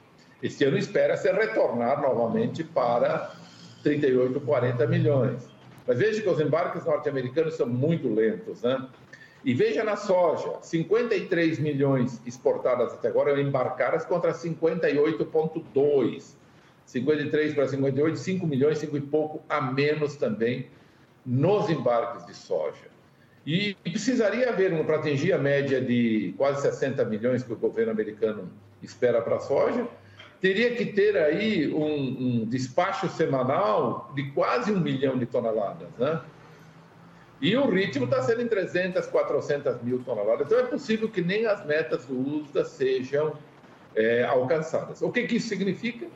Este 0.44 0.66
ano 0.66 0.78
espera-se 0.78 1.32
retornar 1.32 2.02
novamente 2.02 2.64
para 2.64 3.34
38, 3.82 4.40
40 4.42 4.88
milhões. 4.88 5.50
Mas 5.88 5.98
veja 5.98 6.22
que 6.22 6.30
os 6.30 6.40
embarques 6.40 6.86
norte-americanos 6.86 7.56
são 7.56 7.66
muito 7.66 8.14
lentos, 8.14 8.62
né? 8.62 8.88
E 9.46 9.54
veja 9.54 9.84
na 9.84 9.96
soja, 9.96 10.60
53 10.62 11.60
milhões 11.60 12.22
exportadas 12.26 12.94
até 12.94 13.08
agora, 13.08 13.40
embarcadas 13.42 14.06
contra 14.06 14.34
58,2 14.34 16.44
53 16.86 17.54
para 17.54 17.68
58, 17.68 18.18
5 18.18 18.48
milhões, 18.48 18.78
5 18.78 18.98
e 18.98 19.02
pouco 19.02 19.42
a 19.50 19.62
menos 19.62 20.16
também 20.16 20.68
nos 21.26 21.70
embarques 21.70 22.26
de 22.26 22.36
soja. 22.36 22.92
E 23.46 23.76
precisaria 23.84 24.50
haver, 24.50 24.86
para 24.86 24.98
atingir 24.98 25.34
a 25.34 25.38
média 25.38 25.82
de 25.82 26.34
quase 26.38 26.62
60 26.62 27.04
milhões 27.06 27.44
que 27.44 27.52
o 27.52 27.56
governo 27.56 27.92
americano 27.92 28.50
espera 28.82 29.22
para 29.22 29.38
a 29.38 29.40
soja, 29.40 29.88
teria 30.44 30.76
que 30.76 30.88
ter 30.88 31.16
aí 31.16 31.74
um, 31.74 32.42
um, 32.42 32.46
despacho 32.46 33.08
semanal 33.08 34.12
de 34.14 34.30
quase 34.32 34.74
um 34.74 34.80
milhão 34.82 35.18
de 35.18 35.26
toneladas, 35.26 35.88
né? 35.98 36.20
E 37.42 37.56
o 37.56 37.70
ritmo 37.70 38.04
está 38.04 38.22
sendo 38.22 38.42
em 38.42 38.48
300, 38.50 39.08
400 39.08 39.82
mil 39.82 40.04
toneladas. 40.04 40.46
Então 40.46 40.60
é 40.60 40.64
possível 40.64 41.08
que 41.08 41.22
nem 41.22 41.46
as 41.46 41.66
metas 41.66 42.06
do 42.06 42.20
USDA 42.20 42.66
sejam 42.66 43.38
é, 43.96 44.26
alcançadas. 44.26 45.02
O 45.02 45.14
que, 45.14 45.26
que 45.26 45.38
isso 45.38 45.48
significa? 45.48 46.08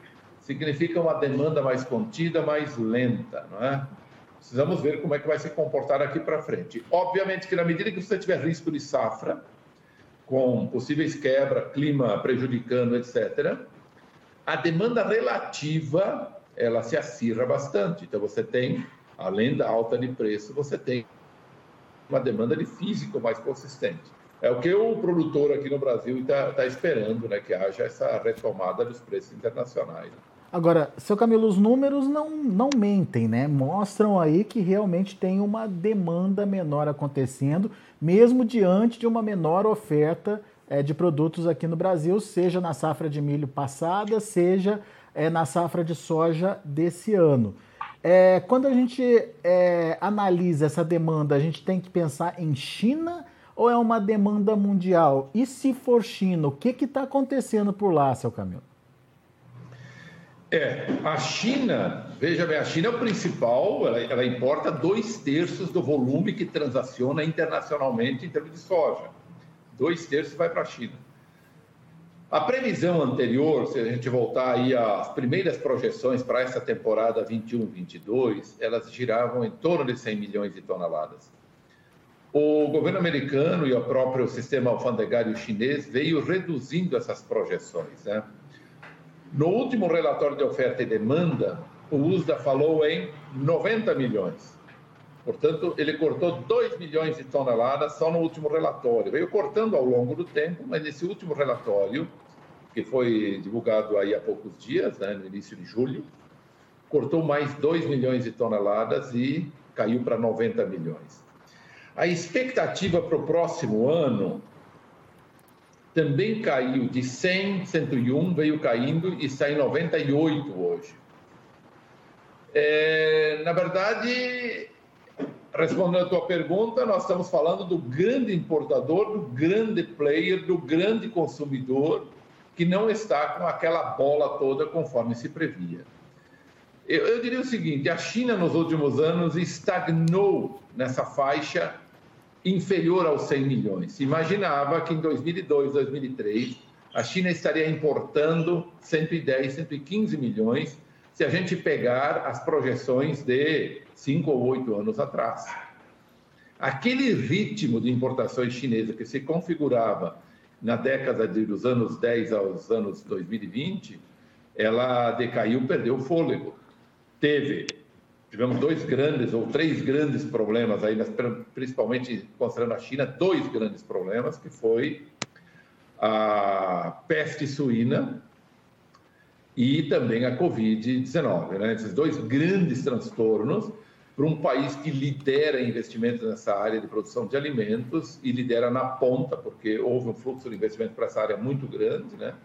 significa 0.41 0.99
uma 0.99 1.13
demanda 1.13 1.61
mais 1.61 1.85
contida, 1.85 2.41
mais 2.41 2.77
lenta, 2.77 3.47
não 3.49 3.63
é? 3.63 3.87
Precisamos 4.37 4.81
ver 4.81 5.01
como 5.01 5.15
é 5.15 5.19
que 5.19 5.27
vai 5.27 5.39
se 5.39 5.49
comportar 5.49 6.01
aqui 6.01 6.19
para 6.19 6.41
frente. 6.41 6.83
Obviamente 6.91 7.47
que 7.47 7.55
na 7.55 7.63
medida 7.63 7.91
que 7.91 8.01
você 8.01 8.17
tiver 8.17 8.41
risco 8.41 8.71
de 8.71 8.79
safra, 8.79 9.41
com 10.25 10.67
possíveis 10.67 11.15
quebras, 11.15 11.71
clima 11.71 12.19
prejudicando, 12.19 12.97
etc., 12.97 13.57
a 14.47 14.55
demanda 14.55 15.05
relativa 15.05 16.31
ela 16.55 16.81
se 16.81 16.95
acirra 16.95 17.45
bastante. 17.45 18.05
Então 18.05 18.17
você 18.17 18.41
tem, 18.41 18.85
além 19.17 19.57
da 19.57 19.69
alta 19.69 19.97
de 19.97 20.07
preço, 20.07 20.53
você 20.53 20.77
tem 20.77 21.05
uma 22.09 22.19
demanda 22.19 22.55
de 22.55 22.65
físico 22.65 23.19
mais 23.19 23.37
consistente. 23.37 24.09
É 24.41 24.49
o 24.49 24.61
que 24.61 24.73
o 24.73 24.95
produtor 24.97 25.51
aqui 25.51 25.69
no 25.69 25.77
Brasil 25.77 26.19
está 26.19 26.53
tá 26.53 26.65
esperando, 26.65 27.27
né, 27.27 27.41
que 27.41 27.53
haja 27.53 27.83
essa 27.83 28.21
retomada 28.23 28.85
dos 28.85 29.01
preços 29.01 29.33
internacionais. 29.33 30.11
Agora, 30.49 30.93
seu 30.95 31.17
Camilo, 31.17 31.45
os 31.45 31.57
números 31.57 32.07
não, 32.07 32.29
não 32.29 32.69
mentem, 32.73 33.27
né? 33.27 33.49
Mostram 33.49 34.17
aí 34.17 34.45
que 34.45 34.61
realmente 34.61 35.17
tem 35.17 35.41
uma 35.41 35.67
demanda 35.67 36.45
menor 36.45 36.87
acontecendo, 36.87 37.69
mesmo 38.01 38.45
diante 38.45 38.97
de 38.97 39.05
uma 39.05 39.21
menor 39.21 39.65
oferta 39.65 40.41
é, 40.69 40.83
de 40.83 40.93
produtos 40.93 41.47
aqui 41.47 41.67
no 41.67 41.75
Brasil, 41.75 42.19
seja 42.19 42.59
na 42.59 42.73
safra 42.73 43.09
de 43.09 43.21
milho 43.21 43.47
passada, 43.47 44.19
seja 44.19 44.81
é, 45.13 45.29
na 45.29 45.45
safra 45.45 45.83
de 45.83 45.95
soja 45.95 46.59
desse 46.63 47.13
ano. 47.13 47.55
É, 48.03 48.39
quando 48.41 48.67
a 48.67 48.73
gente 48.73 49.03
é, 49.43 49.97
analisa 49.99 50.65
essa 50.65 50.83
demanda, 50.83 51.35
a 51.35 51.39
gente 51.39 51.63
tem 51.63 51.79
que 51.79 51.89
pensar 51.89 52.35
em 52.39 52.55
China 52.55 53.25
ou 53.55 53.69
é 53.69 53.75
uma 53.75 53.99
demanda 53.99 54.55
mundial? 54.55 55.31
E 55.33 55.45
se 55.45 55.73
for 55.73 56.03
China, 56.03 56.49
o 56.49 56.51
que 56.51 56.69
está 56.85 57.03
acontecendo 57.03 57.73
por 57.73 57.91
lá, 57.91 58.13
seu 58.13 58.31
Camilo? 58.31 58.61
É, 60.49 60.87
a 61.03 61.17
China, 61.17 62.07
veja 62.19 62.45
bem, 62.45 62.57
a 62.57 62.63
China 62.63 62.87
é 62.87 62.89
o 62.91 62.99
principal, 62.99 63.85
ela, 63.85 63.99
ela, 63.99 64.25
importa 64.25 64.71
dois 64.71 65.17
terços 65.17 65.69
do 65.71 65.81
volume 65.81 66.31
que 66.31 66.45
transaciona 66.45 67.21
internacionalmente 67.21 68.25
em 68.25 68.29
termos 68.29 68.51
de 68.51 68.59
soja. 68.59 69.09
Dois 69.77 70.05
terços 70.05 70.33
vai 70.33 70.49
para 70.49 70.61
a 70.61 70.65
China. 70.65 70.93
A 72.29 72.41
previsão 72.41 73.01
anterior, 73.01 73.67
se 73.67 73.79
a 73.79 73.85
gente 73.85 74.09
voltar 74.09 74.55
aí 74.55 74.75
às 74.75 75.07
primeiras 75.13 75.55
projeções 75.55 76.21
para 76.21 76.41
essa 76.41 76.59
temporada 76.59 77.23
21-22, 77.23 78.55
elas 78.59 78.91
giravam 78.91 79.45
em 79.45 79.51
torno 79.51 79.85
de 79.85 79.97
100 79.97 80.15
milhões 80.17 80.53
de 80.53 80.61
toneladas. 80.61 81.31
O 82.33 82.67
governo 82.67 82.99
americano 82.99 83.65
e 83.65 83.73
o 83.73 83.81
próprio 83.81 84.27
sistema 84.27 84.71
alfandegário 84.71 85.37
chinês 85.37 85.87
veio 85.87 86.21
reduzindo 86.21 86.97
essas 86.97 87.21
projeções, 87.21 88.03
né? 88.03 88.21
No 89.31 89.47
último 89.47 89.87
relatório 89.87 90.35
de 90.35 90.43
oferta 90.43 90.83
e 90.83 90.85
demanda, 90.85 91.59
o 91.89 91.97
USDA 91.97 92.35
falou 92.37 92.85
em 92.85 93.09
90 93.33 93.95
milhões. 93.95 94.56
Portanto, 95.27 95.75
ele 95.77 95.97
cortou 95.97 96.39
2 96.39 96.79
milhões 96.79 97.17
de 97.17 97.25
toneladas 97.25 97.95
só 97.95 98.09
no 98.09 98.19
último 98.19 98.47
relatório. 98.47 99.11
Veio 99.11 99.27
cortando 99.27 99.75
ao 99.75 99.83
longo 99.83 100.15
do 100.15 100.23
tempo, 100.23 100.63
mas 100.65 100.81
nesse 100.81 101.05
último 101.05 101.33
relatório, 101.33 102.07
que 102.73 102.81
foi 102.81 103.37
divulgado 103.43 103.97
aí 103.97 104.15
há 104.15 104.21
poucos 104.21 104.57
dias, 104.57 104.97
né, 104.99 105.15
no 105.15 105.25
início 105.27 105.57
de 105.57 105.65
julho, 105.65 106.05
cortou 106.87 107.21
mais 107.21 107.53
2 107.55 107.87
milhões 107.87 108.23
de 108.23 108.31
toneladas 108.31 109.13
e 109.13 109.51
caiu 109.75 110.01
para 110.01 110.17
90 110.17 110.65
milhões. 110.65 111.21
A 111.93 112.07
expectativa 112.07 113.01
para 113.01 113.17
o 113.17 113.23
próximo 113.23 113.89
ano 113.89 114.41
também 115.93 116.41
caiu 116.41 116.87
de 116.87 117.03
100, 117.03 117.65
101, 117.65 118.33
veio 118.33 118.61
caindo 118.61 119.13
e 119.15 119.25
está 119.25 119.51
em 119.51 119.57
98 119.57 120.57
hoje. 120.57 120.95
É, 122.53 123.41
na 123.43 123.51
verdade, 123.51 124.69
respondendo 125.57 126.05
a 126.05 126.09
tua 126.09 126.25
pergunta, 126.25 126.85
nós 126.85 127.03
estamos 127.03 127.29
falando 127.29 127.65
do 127.65 127.77
grande 127.77 128.33
importador, 128.33 129.11
do 129.11 129.21
grande 129.29 129.83
player, 129.83 130.45
do 130.45 130.57
grande 130.57 131.09
consumidor, 131.09 132.07
que 132.55 132.65
não 132.65 132.89
está 132.89 133.29
com 133.29 133.47
aquela 133.47 133.91
bola 133.91 134.37
toda 134.37 134.65
conforme 134.65 135.15
se 135.15 135.29
previa. 135.29 135.85
Eu, 136.87 137.05
eu 137.05 137.21
diria 137.21 137.39
o 137.39 137.45
seguinte: 137.45 137.89
a 137.89 137.97
China, 137.97 138.35
nos 138.35 138.55
últimos 138.55 138.99
anos, 138.99 139.35
estagnou 139.35 140.61
nessa 140.75 141.03
faixa 141.03 141.75
inferior 142.45 143.05
aos 143.05 143.23
100 143.23 143.41
milhões. 143.41 143.91
Se 143.93 144.03
imaginava 144.03 144.79
que 144.81 144.93
em 144.93 145.01
2002, 145.01 145.73
2003, 145.73 146.57
a 146.93 147.03
China 147.03 147.29
estaria 147.29 147.69
importando 147.69 148.71
110, 148.79 149.53
115 149.53 150.17
milhões, 150.17 150.77
se 151.17 151.25
a 151.25 151.29
gente 151.29 151.55
pegar 151.55 152.27
as 152.27 152.45
projeções 152.45 153.23
de 153.23 153.81
cinco 153.95 154.29
ou 154.29 154.39
oito 154.49 154.75
anos 154.75 154.99
atrás. 154.99 155.51
Aquele 156.59 157.11
ritmo 157.11 157.81
de 157.81 157.89
importações 157.89 158.53
chinesa 158.53 158.93
que 158.93 159.03
se 159.03 159.21
configurava 159.21 160.19
na 160.61 160.75
década 160.75 161.27
dos 161.27 161.65
anos 161.65 161.97
10 161.97 162.33
aos 162.33 162.69
anos 162.69 163.01
2020, 163.01 163.99
ela 164.55 165.09
decaiu, 165.09 165.65
perdeu 165.65 165.97
fôlego. 165.97 166.53
Teve 167.19 167.65
tivemos 168.29 168.59
dois 168.59 168.85
grandes 168.85 169.33
ou 169.33 169.47
três 169.47 169.81
grandes 169.81 170.23
problemas 170.23 170.83
aí, 170.83 170.95
principalmente 171.55 172.29
considerando 172.37 172.75
a 172.75 172.77
China, 172.77 173.07
dois 173.07 173.47
grandes 173.47 173.81
problemas, 173.81 174.37
que 174.37 174.51
foi 174.51 175.07
a 175.97 176.91
peste 177.07 177.47
suína 177.47 178.21
e 179.57 179.81
também 179.83 180.23
a 180.23 180.37
Covid-19. 180.37 181.57
Né? 181.57 181.73
Esses 181.73 181.91
dois 181.91 182.15
grandes 182.17 182.83
transtornos 182.83 183.71
para 184.15 184.25
um 184.25 184.37
país 184.37 184.75
que 184.75 184.91
lidera 184.91 185.59
investimentos 185.59 186.29
nessa 186.29 186.55
área 186.55 186.79
de 186.79 186.87
produção 186.87 187.25
de 187.25 187.35
alimentos 187.35 188.19
e 188.23 188.31
lidera 188.31 188.69
na 188.69 188.85
ponta, 188.85 189.35
porque 189.35 189.79
houve 189.79 190.09
um 190.09 190.13
fluxo 190.13 190.47
de 190.49 190.55
investimento 190.55 190.93
para 190.93 191.07
essa 191.07 191.21
área 191.21 191.37
muito 191.37 191.67
grande. 191.67 192.15
Né? 192.15 192.35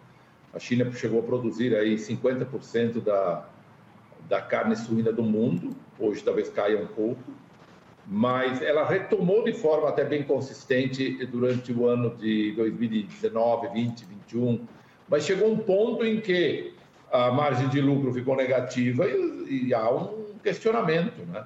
A 0.51 0.57
China 0.57 0.91
chegou 0.91 1.19
a 1.19 1.23
produzir 1.23 1.75
aí 1.75 1.95
50% 1.95 3.01
da, 3.01 3.47
da 4.27 4.41
carne 4.41 4.75
suína 4.75 5.11
do 5.11 5.23
mundo, 5.23 5.75
hoje 5.99 6.23
talvez 6.23 6.49
caia 6.49 6.81
um 6.81 6.87
pouco, 6.87 7.21
mas 8.07 8.61
ela 8.61 8.87
retomou 8.87 9.43
de 9.43 9.53
forma 9.53 9.89
até 9.89 10.03
bem 10.03 10.23
consistente 10.23 11.25
durante 11.27 11.71
o 11.71 11.87
ano 11.87 12.15
de 12.15 12.51
2019, 12.53 13.69
20, 13.69 14.05
21, 14.05 14.67
mas 15.07 15.25
chegou 15.25 15.51
um 15.51 15.57
ponto 15.57 16.05
em 16.05 16.19
que 16.19 16.73
a 17.13 17.31
margem 17.31 17.69
de 17.69 17.79
lucro 17.79 18.11
ficou 18.11 18.35
negativa 18.35 19.05
e, 19.05 19.67
e 19.67 19.73
há 19.73 19.87
um 19.87 20.33
questionamento, 20.43 21.23
né? 21.27 21.45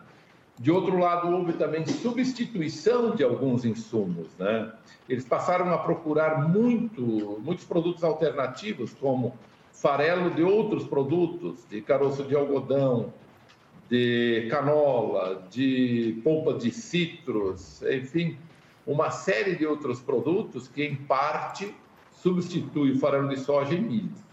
De 0.58 0.72
outro 0.72 0.98
lado, 0.98 1.30
houve 1.30 1.54
também 1.54 1.86
substituição 1.86 3.14
de 3.14 3.24
alguns 3.24 3.66
insumos, 3.66 4.30
né? 4.40 4.72
Eles 5.08 5.26
passaram 5.26 5.72
a 5.72 5.78
procurar 5.78 6.48
muito, 6.48 7.38
muitos 7.44 7.66
produtos 7.66 8.04
alternativos, 8.04 8.94
como 8.94 9.38
farelo 9.74 10.32
de 10.32 10.42
outros 10.42 10.86
produtos, 10.86 11.60
de 11.70 11.82
caroço 11.82 12.24
de 12.24 12.36
algodão, 12.36 13.14
de 13.90 14.48
canola, 14.50 15.46
de 15.52 16.20
polpa 16.24 16.54
de 16.54 16.72
citros, 16.72 17.82
enfim, 17.84 18.38
uma 18.86 19.12
série 19.12 19.56
de 19.56 19.66
outros 19.66 20.00
produtos 20.00 20.68
que, 20.68 20.82
em 20.82 20.96
parte, 20.96 21.76
substitui 22.14 22.94
o 22.94 23.00
farelo 23.00 23.28
de 23.28 23.38
soja 23.38 23.76
e 23.76 23.82
milho. 23.82 24.27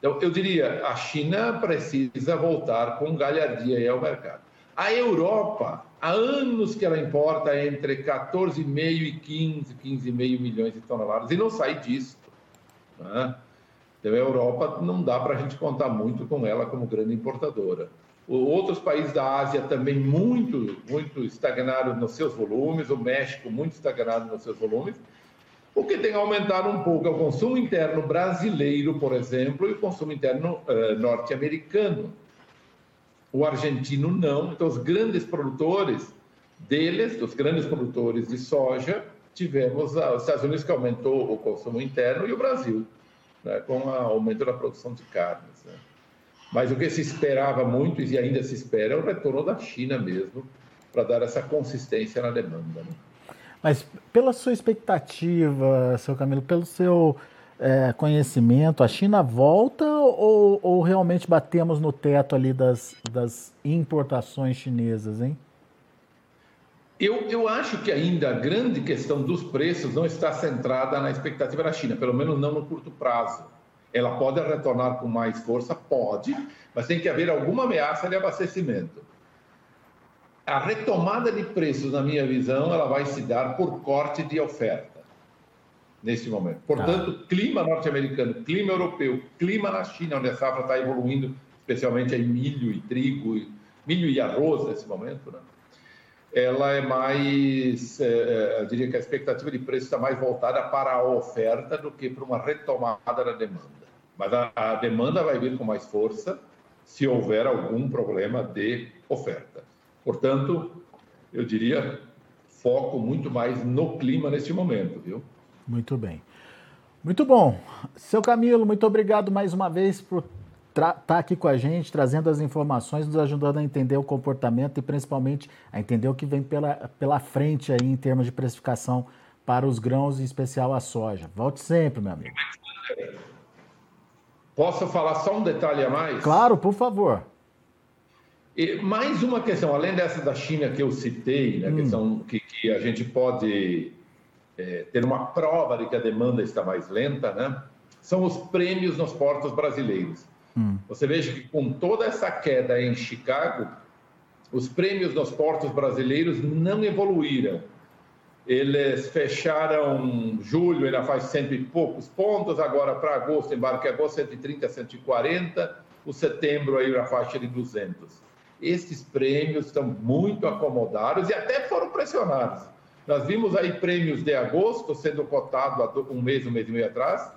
Então, 0.00 0.18
eu 0.22 0.30
diria, 0.30 0.86
a 0.86 0.96
China 0.96 1.58
precisa 1.60 2.34
voltar 2.34 2.98
com 2.98 3.14
galhardia 3.14 3.92
ao 3.92 4.00
mercado. 4.00 4.40
A 4.74 4.90
Europa, 4.94 5.84
há 6.00 6.10
anos 6.10 6.74
que 6.74 6.86
ela 6.86 6.98
importa 6.98 7.54
entre 7.62 8.02
14,5 8.02 8.78
e 8.78 9.12
15, 9.12 9.74
15,5 9.74 10.40
milhões 10.40 10.72
de 10.72 10.80
toneladas 10.80 11.30
e 11.30 11.36
não 11.36 11.50
sai 11.50 11.80
disso. 11.80 12.16
Né? 12.98 13.34
Então, 14.00 14.14
a 14.14 14.16
Europa 14.16 14.80
não 14.80 15.02
dá 15.02 15.20
para 15.20 15.36
a 15.36 15.38
gente 15.38 15.56
contar 15.56 15.90
muito 15.90 16.24
com 16.26 16.46
ela 16.46 16.64
como 16.64 16.86
grande 16.86 17.12
importadora. 17.12 17.90
Outros 18.26 18.78
países 18.78 19.12
da 19.12 19.38
Ásia 19.40 19.60
também 19.62 19.98
muito, 19.98 20.76
muito 20.88 21.22
estagnados 21.24 21.98
nos 21.98 22.12
seus 22.12 22.32
volumes, 22.32 22.88
o 22.88 22.96
México 22.96 23.50
muito 23.50 23.72
estagnado 23.72 24.32
nos 24.32 24.42
seus 24.42 24.56
volumes, 24.56 24.94
o 25.74 25.84
que 25.84 25.98
tem 25.98 26.14
aumentado 26.14 26.68
um 26.68 26.82
pouco 26.82 27.06
é 27.06 27.10
o 27.10 27.18
consumo 27.18 27.56
interno 27.56 28.02
brasileiro, 28.02 28.98
por 28.98 29.12
exemplo, 29.12 29.68
e 29.68 29.72
o 29.72 29.78
consumo 29.78 30.12
interno 30.12 30.60
uh, 30.68 30.98
norte-americano. 30.98 32.12
O 33.32 33.44
argentino 33.44 34.10
não. 34.10 34.52
Então, 34.52 34.66
os 34.66 34.76
grandes 34.76 35.24
produtores 35.24 36.12
deles, 36.58 37.20
os 37.22 37.34
grandes 37.34 37.64
produtores 37.66 38.28
de 38.28 38.36
soja, 38.36 39.04
tivemos 39.34 39.94
uh, 39.94 40.14
os 40.14 40.22
Estados 40.22 40.42
Unidos 40.42 40.64
que 40.64 40.72
aumentou 40.72 41.32
o 41.32 41.38
consumo 41.38 41.80
interno 41.80 42.26
e 42.26 42.32
o 42.32 42.36
Brasil 42.36 42.86
né, 43.44 43.60
com 43.60 43.78
o 43.78 43.90
aumento 43.90 44.44
da 44.44 44.52
produção 44.52 44.94
de 44.94 45.02
carnes. 45.04 45.64
Né. 45.64 45.74
Mas 46.52 46.70
o 46.70 46.76
que 46.76 46.90
se 46.90 47.00
esperava 47.00 47.64
muito 47.64 48.02
e 48.02 48.18
ainda 48.18 48.42
se 48.42 48.54
espera 48.54 48.94
é 48.94 48.96
o 48.96 49.04
retorno 49.04 49.44
da 49.44 49.58
China 49.58 49.98
mesmo, 49.98 50.44
para 50.92 51.04
dar 51.04 51.22
essa 51.22 51.40
consistência 51.40 52.20
na 52.20 52.30
demanda. 52.30 52.82
Né. 52.82 52.92
Mas 53.62 53.84
pela 54.12 54.32
sua 54.32 54.52
expectativa, 54.52 55.96
seu 55.98 56.16
Camilo, 56.16 56.42
pelo 56.42 56.64
seu 56.64 57.16
é, 57.58 57.92
conhecimento, 57.92 58.82
a 58.82 58.88
China 58.88 59.22
volta 59.22 59.84
ou, 59.84 60.58
ou, 60.62 60.80
realmente 60.80 61.28
batemos 61.28 61.78
no 61.78 61.92
teto 61.92 62.34
ali 62.34 62.54
das, 62.54 62.96
das 63.10 63.52
importações 63.62 64.56
chinesas, 64.56 65.20
hein? 65.20 65.36
Eu, 66.98 67.28
eu 67.28 67.48
acho 67.48 67.82
que 67.82 67.90
ainda 67.90 68.30
a 68.30 68.32
grande 68.32 68.80
questão 68.82 69.22
dos 69.22 69.42
preços 69.42 69.94
não 69.94 70.04
está 70.04 70.32
centrada 70.32 71.00
na 71.00 71.10
expectativa 71.10 71.62
da 71.62 71.72
China, 71.72 71.96
pelo 71.96 72.12
menos 72.12 72.38
não 72.38 72.52
no 72.52 72.66
curto 72.66 72.90
prazo. 72.90 73.44
Ela 73.92 74.18
pode 74.18 74.38
retornar 74.40 74.98
com 74.98 75.08
mais 75.08 75.40
força? 75.40 75.74
Pode, 75.74 76.34
mas 76.74 76.86
tem 76.86 77.00
que 77.00 77.08
haver 77.08 77.30
alguma 77.30 77.64
ameaça 77.64 78.08
de 78.08 78.16
abastecimento. 78.16 79.02
A 80.46 80.58
retomada 80.58 81.30
de 81.30 81.44
preços, 81.44 81.92
na 81.92 82.02
minha 82.02 82.26
visão, 82.26 82.72
ela 82.72 82.86
vai 82.86 83.06
se 83.06 83.22
dar 83.22 83.56
por 83.56 83.80
corte 83.82 84.22
de 84.22 84.40
oferta 84.40 85.00
nesse 86.02 86.28
momento. 86.28 86.60
Portanto, 86.66 87.20
ah. 87.20 87.26
clima 87.28 87.62
norte-americano, 87.62 88.34
clima 88.42 88.72
europeu, 88.72 89.22
clima 89.38 89.70
na 89.70 89.84
China, 89.84 90.16
onde 90.16 90.30
a 90.30 90.36
safra 90.36 90.62
está 90.62 90.78
evoluindo, 90.78 91.36
especialmente 91.60 92.14
em 92.14 92.22
milho 92.22 92.72
e 92.72 92.80
trigo, 92.80 93.46
milho 93.86 94.08
e 94.08 94.20
arroz 94.20 94.66
nesse 94.66 94.88
momento, 94.88 95.30
né? 95.30 95.38
ela 96.32 96.72
é 96.72 96.80
mais, 96.80 98.00
é, 98.00 98.06
é, 98.06 98.60
eu 98.60 98.66
diria 98.66 98.88
que 98.88 98.96
a 98.96 99.00
expectativa 99.00 99.50
de 99.50 99.58
preço 99.58 99.86
está 99.86 99.98
mais 99.98 100.18
voltada 100.18 100.62
para 100.62 100.92
a 100.92 101.02
oferta 101.02 101.76
do 101.76 101.90
que 101.90 102.08
para 102.08 102.24
uma 102.24 102.38
retomada 102.38 103.24
da 103.24 103.32
demanda. 103.32 103.68
Mas 104.16 104.32
a, 104.32 104.52
a 104.54 104.74
demanda 104.76 105.22
vai 105.24 105.38
vir 105.38 105.56
com 105.58 105.64
mais 105.64 105.86
força 105.86 106.38
se 106.84 107.06
houver 107.06 107.46
algum 107.46 107.88
problema 107.88 108.42
de 108.42 108.88
oferta. 109.08 109.49
Portanto, 110.04 110.70
eu 111.32 111.44
diria 111.44 112.00
foco 112.48 112.98
muito 112.98 113.30
mais 113.30 113.64
no 113.64 113.98
clima 113.98 114.30
neste 114.30 114.52
momento, 114.52 115.00
viu? 115.00 115.22
Muito 115.66 115.96
bem. 115.96 116.22
Muito 117.02 117.24
bom. 117.24 117.58
Seu 117.96 118.20
Camilo, 118.20 118.66
muito 118.66 118.86
obrigado 118.86 119.30
mais 119.32 119.54
uma 119.54 119.70
vez 119.70 120.00
por 120.00 120.24
está 120.70 121.18
aqui 121.18 121.34
com 121.34 121.48
a 121.48 121.56
gente, 121.56 121.90
trazendo 121.90 122.30
as 122.30 122.40
informações, 122.40 123.06
nos 123.06 123.16
ajudando 123.16 123.58
a 123.58 123.62
entender 123.62 123.96
o 123.96 124.04
comportamento 124.04 124.78
e 124.78 124.82
principalmente 124.82 125.50
a 125.72 125.80
entender 125.80 126.08
o 126.08 126.14
que 126.14 126.24
vem 126.24 126.42
pela, 126.42 126.90
pela 126.98 127.18
frente 127.18 127.72
aí 127.72 127.82
em 127.82 127.96
termos 127.96 128.26
de 128.26 128.32
precificação 128.32 129.06
para 129.44 129.66
os 129.66 129.78
grãos, 129.78 130.20
em 130.20 130.24
especial 130.24 130.72
a 130.72 130.80
soja. 130.80 131.28
Volte 131.34 131.60
sempre, 131.60 132.00
meu 132.00 132.12
amigo. 132.12 132.34
Posso 134.54 134.86
falar 134.86 135.16
só 135.16 135.36
um 135.36 135.42
detalhe 135.42 135.84
a 135.84 135.90
mais? 135.90 136.22
Claro, 136.22 136.56
por 136.56 136.72
favor. 136.72 137.24
E 138.60 138.76
mais 138.76 139.22
uma 139.22 139.40
questão, 139.40 139.74
além 139.74 139.94
dessa 139.94 140.20
da 140.20 140.34
China 140.34 140.68
que 140.68 140.82
eu 140.82 140.92
citei, 140.92 141.60
né, 141.60 141.70
hum. 141.70 141.76
questão 141.76 142.18
que, 142.28 142.38
que, 142.40 142.70
a 142.70 142.78
gente 142.78 143.02
pode 143.02 143.90
é, 144.58 144.84
ter 144.92 145.02
uma 145.02 145.28
prova 145.28 145.78
de 145.78 145.88
que 145.88 145.96
a 145.96 145.98
demanda 145.98 146.42
está 146.42 146.62
mais 146.62 146.90
lenta, 146.90 147.32
né? 147.32 147.62
São 148.02 148.22
os 148.22 148.36
prêmios 148.48 148.98
nos 148.98 149.14
portos 149.14 149.52
brasileiros. 149.52 150.26
Hum. 150.54 150.76
Você 150.90 151.06
veja 151.06 151.32
que 151.32 151.48
com 151.48 151.72
toda 151.72 152.04
essa 152.04 152.30
queda 152.30 152.78
em 152.78 152.94
Chicago, 152.94 153.66
os 154.52 154.68
prêmios 154.68 155.14
nos 155.14 155.30
portos 155.30 155.70
brasileiros 155.70 156.44
não 156.44 156.84
evoluíram. 156.84 157.62
Eles 158.46 159.08
fecharam 159.08 160.38
julho, 160.42 160.84
ainda 160.84 161.02
faz 161.02 161.22
cento 161.22 161.54
e 161.54 161.64
poucos 161.64 162.08
pontos, 162.08 162.60
agora 162.60 162.94
para 162.94 163.14
agosto, 163.14 163.54
embarque 163.54 163.88
agosto, 163.88 164.16
130, 164.16 164.68
140. 164.68 165.82
o 166.04 166.12
setembro 166.12 166.76
aí 166.76 166.92
na 166.92 167.06
faixa 167.06 167.38
de 167.38 167.46
200. 167.46 168.28
Esses 168.60 169.02
prêmios 169.02 169.66
estão 169.66 169.84
muito 169.84 170.46
acomodados 170.46 171.28
e 171.28 171.34
até 171.34 171.68
foram 171.68 171.90
pressionados. 171.90 172.64
Nós 173.06 173.26
vimos 173.26 173.56
aí 173.56 173.72
prêmios 173.72 174.22
de 174.22 174.34
agosto 174.34 174.94
sendo 174.94 175.24
cotados 175.24 175.80
há 175.80 176.12
um 176.12 176.20
mês, 176.20 176.46
um 176.46 176.50
mês 176.50 176.68
e 176.68 176.70
meio 176.70 176.86
atrás, 176.86 177.32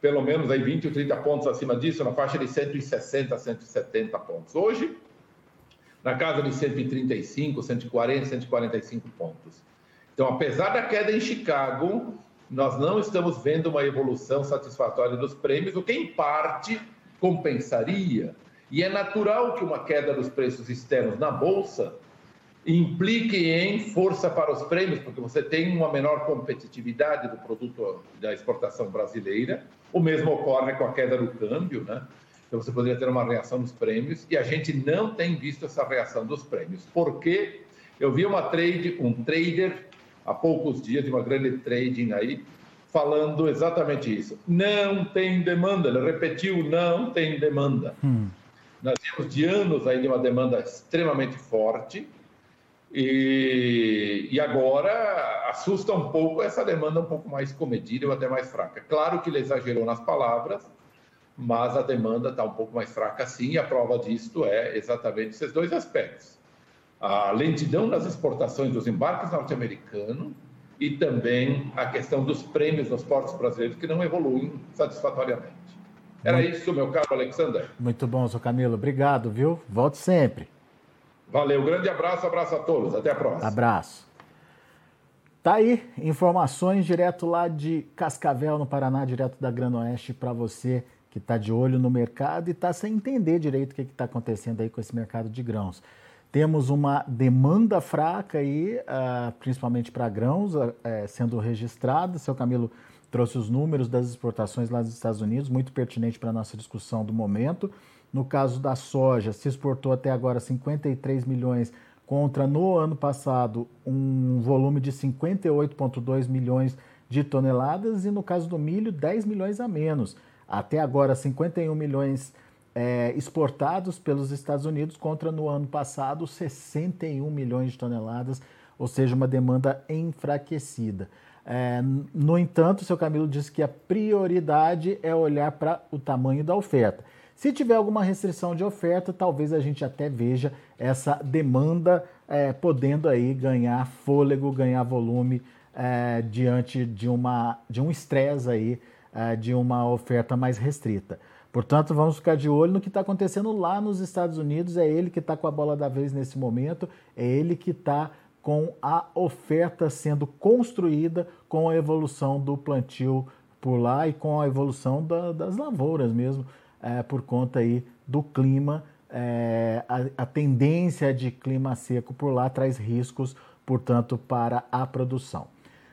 pelo 0.00 0.22
menos 0.22 0.50
aí 0.50 0.62
20 0.62 0.88
ou 0.88 0.92
30 0.92 1.16
pontos 1.16 1.46
acima 1.46 1.74
disso, 1.74 2.04
na 2.04 2.12
faixa 2.12 2.38
de 2.38 2.46
160, 2.46 3.36
170 3.36 4.18
pontos. 4.20 4.54
Hoje, 4.54 4.96
na 6.04 6.14
casa 6.14 6.42
de 6.42 6.54
135, 6.54 7.62
140, 7.62 8.26
145 8.26 9.08
pontos. 9.18 9.62
Então, 10.14 10.28
apesar 10.28 10.68
da 10.70 10.82
queda 10.82 11.10
em 11.10 11.20
Chicago, 11.20 12.14
nós 12.48 12.78
não 12.78 13.00
estamos 13.00 13.42
vendo 13.42 13.68
uma 13.68 13.84
evolução 13.84 14.44
satisfatória 14.44 15.16
dos 15.16 15.34
prêmios, 15.34 15.74
o 15.74 15.82
que 15.82 15.92
em 15.92 16.06
parte 16.06 16.80
compensaria. 17.18 18.36
E 18.70 18.82
é 18.82 18.88
natural 18.88 19.54
que 19.54 19.64
uma 19.64 19.84
queda 19.84 20.12
dos 20.12 20.28
preços 20.28 20.68
externos 20.68 21.18
na 21.18 21.30
bolsa 21.30 21.94
implique 22.66 23.48
em 23.48 23.78
força 23.90 24.28
para 24.28 24.52
os 24.52 24.62
prêmios, 24.64 24.98
porque 24.98 25.20
você 25.20 25.40
tem 25.40 25.76
uma 25.76 25.92
menor 25.92 26.26
competitividade 26.26 27.28
do 27.28 27.36
produto 27.36 28.02
da 28.20 28.34
exportação 28.34 28.90
brasileira. 28.90 29.64
O 29.92 30.00
mesmo 30.00 30.32
ocorre 30.32 30.72
com 30.72 30.84
a 30.84 30.92
queda 30.92 31.16
do 31.16 31.28
câmbio, 31.28 31.84
né? 31.84 32.02
Então 32.48 32.60
você 32.60 32.72
poderia 32.72 32.98
ter 32.98 33.08
uma 33.08 33.24
reação 33.24 33.60
dos 33.60 33.72
prêmios 33.72 34.26
e 34.28 34.36
a 34.36 34.42
gente 34.42 34.72
não 34.72 35.14
tem 35.14 35.36
visto 35.36 35.64
essa 35.64 35.86
reação 35.86 36.26
dos 36.26 36.42
prêmios. 36.42 36.86
Porque 36.92 37.60
eu 38.00 38.12
vi 38.12 38.26
uma 38.26 38.42
trade, 38.42 38.96
um 39.00 39.12
trader 39.12 39.86
há 40.24 40.34
poucos 40.34 40.82
dias 40.82 41.04
de 41.04 41.10
uma 41.10 41.22
grande 41.22 41.52
trading 41.58 42.12
aí 42.12 42.44
falando 42.92 43.48
exatamente 43.48 44.16
isso. 44.16 44.38
Não 44.46 45.04
tem 45.04 45.42
demanda. 45.42 45.88
Ele 45.88 46.00
repetiu, 46.00 46.64
não 46.64 47.10
tem 47.10 47.38
demanda. 47.38 47.94
Hum. 48.02 48.28
Nós 48.82 48.94
temos 48.98 49.34
de 49.34 49.44
anos 49.44 49.84
de 49.84 50.06
uma 50.06 50.18
demanda 50.18 50.60
extremamente 50.60 51.36
forte 51.36 52.08
e, 52.92 54.28
e, 54.30 54.40
agora 54.40 55.48
assusta 55.50 55.92
um 55.92 56.10
pouco 56.10 56.42
essa 56.42 56.64
demanda 56.64 57.00
um 57.00 57.04
pouco 57.04 57.28
mais 57.28 57.52
comedida 57.52 58.06
ou 58.06 58.12
até 58.12 58.28
mais 58.28 58.50
fraca. 58.50 58.80
Claro 58.80 59.20
que 59.20 59.30
ele 59.30 59.40
exagerou 59.40 59.84
nas 59.84 60.00
palavras, 60.00 60.70
mas 61.36 61.76
a 61.76 61.82
demanda 61.82 62.30
está 62.30 62.44
um 62.44 62.52
pouco 62.52 62.74
mais 62.74 62.90
fraca 62.90 63.26
sim, 63.26 63.52
e 63.52 63.58
a 63.58 63.64
prova 63.64 63.98
disto 63.98 64.44
é 64.44 64.76
exatamente 64.76 65.30
esses 65.30 65.52
dois 65.52 65.72
aspectos. 65.72 66.38
A 67.00 67.30
lentidão 67.32 67.86
nas 67.86 68.06
exportações 68.06 68.72
dos 68.72 68.86
embarques 68.86 69.30
norte-americanos 69.30 70.32
e 70.78 70.96
também 70.96 71.72
a 71.76 71.86
questão 71.86 72.24
dos 72.24 72.42
prêmios 72.42 72.90
nos 72.90 73.02
portos 73.02 73.34
brasileiros 73.34 73.76
que 73.76 73.86
não 73.86 74.02
evoluem 74.02 74.52
satisfatoriamente. 74.72 75.55
Era 76.26 76.38
Muito... 76.38 76.56
isso, 76.56 76.72
meu 76.72 76.90
caro 76.90 77.06
Alexander. 77.12 77.70
Muito 77.78 78.04
bom, 78.04 78.26
seu 78.26 78.40
Camilo. 78.40 78.74
Obrigado, 78.74 79.30
viu? 79.30 79.60
Volte 79.68 79.96
sempre. 79.96 80.48
Valeu, 81.28 81.64
grande 81.64 81.88
abraço, 81.88 82.26
abraço 82.26 82.56
a 82.56 82.58
todos. 82.58 82.96
Até 82.96 83.12
a 83.12 83.14
próxima. 83.14 83.46
Abraço. 83.46 84.04
Tá 85.40 85.54
aí, 85.54 85.88
informações 85.96 86.84
direto 86.84 87.26
lá 87.26 87.46
de 87.46 87.86
Cascavel, 87.94 88.58
no 88.58 88.66
Paraná, 88.66 89.04
direto 89.04 89.36
da 89.40 89.52
Grana 89.52 89.78
Oeste, 89.78 90.12
para 90.12 90.32
você 90.32 90.82
que 91.10 91.18
está 91.18 91.38
de 91.38 91.52
olho 91.52 91.78
no 91.78 91.88
mercado 91.88 92.48
e 92.48 92.50
está 92.50 92.72
sem 92.72 92.94
entender 92.94 93.38
direito 93.38 93.70
o 93.70 93.74
que 93.76 93.82
está 93.82 94.06
acontecendo 94.06 94.62
aí 94.62 94.68
com 94.68 94.80
esse 94.80 94.92
mercado 94.96 95.28
de 95.28 95.44
grãos. 95.44 95.80
Temos 96.32 96.70
uma 96.70 97.04
demanda 97.06 97.80
fraca 97.80 98.38
aí, 98.38 98.78
uh, 98.78 99.30
principalmente 99.38 99.92
para 99.92 100.08
grãos, 100.08 100.56
uh, 100.56 100.74
sendo 101.06 101.38
registrada. 101.38 102.18
Seu 102.18 102.34
Camilo 102.34 102.68
trouxe 103.10 103.38
os 103.38 103.48
números 103.48 103.88
das 103.88 104.08
exportações 104.08 104.70
lá 104.70 104.82
dos 104.82 104.92
Estados 104.92 105.20
Unidos, 105.20 105.48
muito 105.48 105.72
pertinente 105.72 106.18
para 106.18 106.30
a 106.30 106.32
nossa 106.32 106.56
discussão 106.56 107.04
do 107.04 107.12
momento. 107.12 107.70
No 108.12 108.24
caso 108.24 108.60
da 108.60 108.74
soja, 108.74 109.32
se 109.32 109.48
exportou 109.48 109.92
até 109.92 110.10
agora 110.10 110.40
53 110.40 111.24
milhões 111.24 111.72
contra 112.06 112.46
no 112.46 112.76
ano 112.76 112.94
passado 112.94 113.66
um 113.84 114.40
volume 114.40 114.80
de 114.80 114.92
58,2 114.92 116.28
milhões 116.28 116.76
de 117.08 117.24
toneladas 117.24 118.04
e 118.04 118.10
no 118.10 118.22
caso 118.22 118.48
do 118.48 118.58
milho 118.58 118.92
10 118.92 119.24
milhões 119.24 119.60
a 119.60 119.68
menos. 119.68 120.16
Até 120.48 120.78
agora 120.78 121.14
51 121.14 121.74
milhões 121.74 122.32
é, 122.74 123.12
exportados 123.16 123.98
pelos 123.98 124.30
Estados 124.30 124.66
Unidos 124.66 124.96
contra 124.96 125.32
no 125.32 125.48
ano 125.48 125.66
passado 125.66 126.26
61 126.26 127.28
milhões 127.30 127.72
de 127.72 127.78
toneladas, 127.78 128.40
ou 128.78 128.86
seja, 128.86 129.14
uma 129.14 129.26
demanda 129.26 129.82
enfraquecida. 129.88 131.08
É, 131.48 131.80
no 132.12 132.36
entanto, 132.36 132.80
o 132.80 132.84
seu 132.84 132.98
Camilo 132.98 133.28
disse 133.28 133.52
que 133.52 133.62
a 133.62 133.68
prioridade 133.68 134.98
é 135.00 135.14
olhar 135.14 135.52
para 135.52 135.80
o 135.92 135.98
tamanho 135.98 136.42
da 136.42 136.56
oferta. 136.56 137.04
Se 137.36 137.52
tiver 137.52 137.76
alguma 137.76 138.02
restrição 138.02 138.56
de 138.56 138.64
oferta, 138.64 139.12
talvez 139.12 139.52
a 139.52 139.60
gente 139.60 139.84
até 139.84 140.08
veja 140.08 140.52
essa 140.76 141.20
demanda 141.22 142.04
é, 142.26 142.52
podendo 142.52 143.08
aí 143.08 143.32
ganhar 143.32 143.86
fôlego, 143.86 144.50
ganhar 144.50 144.82
volume 144.82 145.40
é, 145.74 146.22
diante 146.22 146.84
de, 146.84 147.08
uma, 147.08 147.58
de 147.68 147.80
um 147.80 147.90
estresse 147.90 148.50
aí, 148.50 148.80
é, 149.14 149.36
de 149.36 149.54
uma 149.54 149.88
oferta 149.88 150.36
mais 150.36 150.58
restrita. 150.58 151.20
Portanto, 151.52 151.94
vamos 151.94 152.16
ficar 152.16 152.36
de 152.36 152.48
olho 152.48 152.72
no 152.72 152.80
que 152.80 152.88
está 152.88 153.00
acontecendo 153.00 153.52
lá 153.52 153.80
nos 153.80 154.00
Estados 154.00 154.36
Unidos. 154.36 154.76
É 154.76 154.86
ele 154.86 155.10
que 155.10 155.20
está 155.20 155.36
com 155.36 155.46
a 155.46 155.50
bola 155.50 155.76
da 155.76 155.88
vez 155.88 156.12
nesse 156.12 156.38
momento, 156.38 156.88
é 157.16 157.24
ele 157.24 157.54
que 157.54 157.70
está 157.70 158.10
com 158.46 158.72
a 158.80 159.06
oferta 159.12 159.90
sendo 159.90 160.24
construída 160.24 161.26
com 161.48 161.68
a 161.68 161.74
evolução 161.74 162.38
do 162.38 162.56
plantio 162.56 163.26
por 163.60 163.76
lá 163.76 164.06
e 164.06 164.12
com 164.12 164.40
a 164.40 164.46
evolução 164.46 165.04
da, 165.04 165.32
das 165.32 165.56
lavouras 165.56 166.12
mesmo 166.12 166.46
é, 166.80 167.02
por 167.02 167.22
conta 167.22 167.58
aí 167.58 167.84
do 168.06 168.22
clima. 168.22 168.84
É, 169.10 169.84
a, 169.88 170.22
a 170.22 170.24
tendência 170.24 171.12
de 171.12 171.32
clima 171.32 171.74
seco 171.74 172.14
por 172.14 172.30
lá 172.30 172.48
traz 172.48 172.78
riscos, 172.78 173.34
portanto, 173.66 174.16
para 174.16 174.62
a 174.70 174.86
produção. 174.86 175.48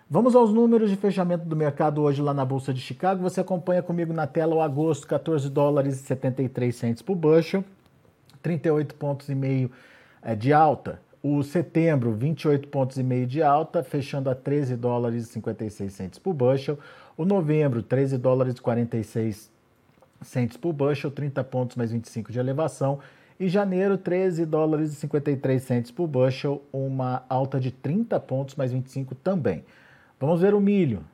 Vamos 0.07 0.35
aos 0.35 0.53
números 0.53 0.91
de 0.91 0.95
fechamento 0.95 1.45
do 1.45 1.55
mercado 1.55 2.03
hoje 2.03 2.21
lá 2.21 2.35
na 2.35 2.45
Bolsa 2.45 2.71
de 2.71 2.81
Chicago. 2.81 3.23
Você 3.23 3.41
acompanha 3.41 3.81
comigo 3.81 4.13
na 4.13 4.27
tela 4.27 4.53
o 4.53 4.61
agosto, 4.61 5.07
14 5.07 5.49
dólares 5.49 5.95
e 5.95 6.03
73 6.03 6.75
centes 6.75 7.01
por 7.01 7.15
bushel, 7.15 7.63
38 8.43 8.93
pontos 8.93 9.27
e 9.27 9.33
meio 9.33 9.71
é, 10.21 10.35
de 10.35 10.53
alta. 10.53 11.01
O 11.25 11.41
setembro, 11.41 12.11
28 12.11 12.67
pontos 12.67 12.97
e 12.97 13.03
meio 13.03 13.25
de 13.25 13.41
alta, 13.41 13.81
fechando 13.81 14.29
a 14.29 14.35
13 14.35 14.75
dólares 14.75 15.23
e 15.23 15.27
56 15.27 15.93
centes 15.93 16.19
por 16.19 16.33
bushel. 16.33 16.77
O 17.15 17.23
novembro, 17.23 17.81
13 17.81 18.17
dólares 18.17 18.55
e 18.55 18.61
46 18.61 19.49
centes 20.21 20.57
por 20.57 20.73
bushel, 20.73 21.09
30 21.09 21.41
pontos 21.45 21.77
mais 21.77 21.93
25 21.93 22.29
de 22.29 22.39
elevação. 22.39 22.99
E 23.39 23.47
janeiro, 23.47 23.97
13 23.97 24.45
dólares 24.45 24.91
e 24.91 24.95
53 24.95 25.63
centes 25.63 25.91
por 25.91 26.07
bushel, 26.07 26.61
uma 26.73 27.23
alta 27.29 27.57
de 27.57 27.71
30 27.71 28.19
pontos 28.19 28.55
mais 28.55 28.73
25 28.73 29.15
também. 29.15 29.63
Vamos 30.19 30.41
ver 30.41 30.53
o 30.53 30.59
milho. 30.59 31.05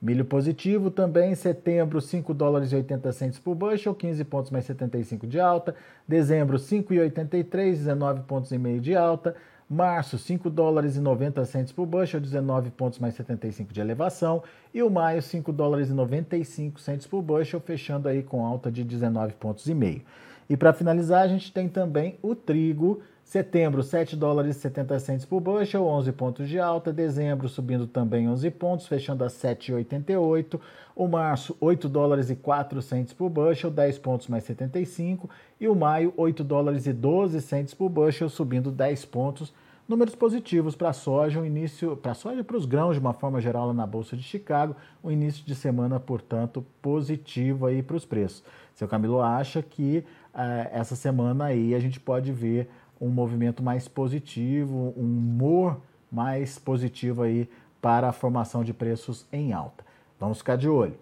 Milho 0.00 0.24
positivo 0.24 0.90
também, 0.90 1.34
setembro, 1.34 2.00
5 2.00 2.32
dólares 2.32 2.72
e 2.72 2.76
80 2.76 3.12
centes 3.12 3.38
por 3.38 3.54
bushel, 3.54 3.94
15 3.94 4.24
pontos 4.24 4.50
mais 4.50 4.64
75 4.64 5.26
de 5.26 5.38
alta. 5.38 5.74
Dezembro, 6.08 6.56
5,83, 6.56 7.72
19 7.72 8.22
pontos 8.22 8.50
e 8.50 8.56
meio 8.56 8.80
de 8.80 8.96
alta. 8.96 9.36
Março, 9.68 10.16
5 10.16 10.48
dólares 10.48 10.96
e 10.96 11.00
90 11.00 11.44
centes 11.44 11.70
por 11.70 11.84
bushel, 11.84 12.18
19 12.18 12.70
pontos 12.70 12.98
mais 12.98 13.14
75 13.14 13.74
de 13.74 13.80
elevação. 13.80 14.42
E 14.72 14.82
o 14.82 14.88
maio, 14.88 15.20
5 15.20 15.52
dólares 15.52 15.90
e 15.90 15.92
95 15.92 16.80
centes 16.80 17.06
por 17.06 17.20
bushel, 17.20 17.60
fechando 17.60 18.08
aí 18.08 18.22
com 18.22 18.44
alta 18.44 18.72
de 18.72 18.82
19 18.82 19.34
pontos 19.34 19.66
e 19.66 19.74
meio. 19.74 20.00
E 20.48 20.56
para 20.56 20.72
finalizar, 20.72 21.22
a 21.22 21.28
gente 21.28 21.52
tem 21.52 21.68
também 21.68 22.18
o 22.22 22.34
trigo. 22.34 23.02
Setembro, 23.30 23.80
7 23.84 24.16
dólares 24.16 24.56
e 24.56 24.58
70 24.58 24.98
centes 24.98 25.24
por 25.24 25.38
bushel, 25.38 25.86
11 25.86 26.10
pontos 26.10 26.48
de 26.48 26.58
alta. 26.58 26.92
Dezembro, 26.92 27.48
subindo 27.48 27.86
também 27.86 28.28
11 28.28 28.50
pontos, 28.50 28.88
fechando 28.88 29.22
a 29.22 29.28
7,88. 29.28 30.58
O 30.96 31.06
março, 31.06 31.56
8 31.60 31.88
dólares 31.88 32.28
e 32.28 32.34
4 32.34 32.82
centes 32.82 33.12
por 33.12 33.30
bushel, 33.30 33.70
10 33.70 33.98
pontos 34.00 34.26
mais 34.26 34.42
75. 34.42 35.30
E 35.60 35.68
o 35.68 35.76
maio, 35.76 36.12
8 36.16 36.42
dólares 36.42 36.88
e 36.88 36.92
12 36.92 37.40
centes 37.40 37.72
por 37.72 37.88
bushel, 37.88 38.28
subindo 38.28 38.72
10 38.72 39.04
pontos. 39.04 39.54
Números 39.88 40.16
positivos 40.16 40.74
para 40.74 40.88
a 40.88 40.92
soja, 40.92 41.40
o 41.40 41.46
início 41.46 41.96
para 41.96 42.10
a 42.10 42.14
soja 42.16 42.40
e 42.40 42.44
para 42.44 42.56
os 42.56 42.66
grãos 42.66 42.94
de 42.94 43.00
uma 43.00 43.12
forma 43.12 43.40
geral 43.40 43.68
lá 43.68 43.72
na 43.72 43.86
bolsa 43.86 44.16
de 44.16 44.24
Chicago, 44.24 44.74
o 45.04 45.10
início 45.10 45.46
de 45.46 45.54
semana, 45.54 46.00
portanto, 46.00 46.66
positivo 46.82 47.66
aí 47.66 47.80
para 47.80 47.96
os 47.96 48.04
preços. 48.04 48.42
Seu 48.74 48.88
Camilo 48.88 49.20
acha 49.20 49.62
que 49.62 50.04
uh, 50.34 50.68
essa 50.72 50.96
semana 50.96 51.44
aí 51.44 51.76
a 51.76 51.78
gente 51.78 52.00
pode 52.00 52.32
ver 52.32 52.68
um 53.00 53.08
movimento 53.08 53.62
mais 53.62 53.88
positivo, 53.88 54.92
um 54.96 55.02
humor 55.02 55.80
mais 56.10 56.58
positivo 56.58 57.22
aí 57.22 57.48
para 57.80 58.08
a 58.08 58.12
formação 58.12 58.62
de 58.62 58.74
preços 58.74 59.26
em 59.32 59.52
alta. 59.52 59.84
Vamos 60.18 60.38
ficar 60.38 60.56
de 60.56 60.68
olho. 60.68 60.96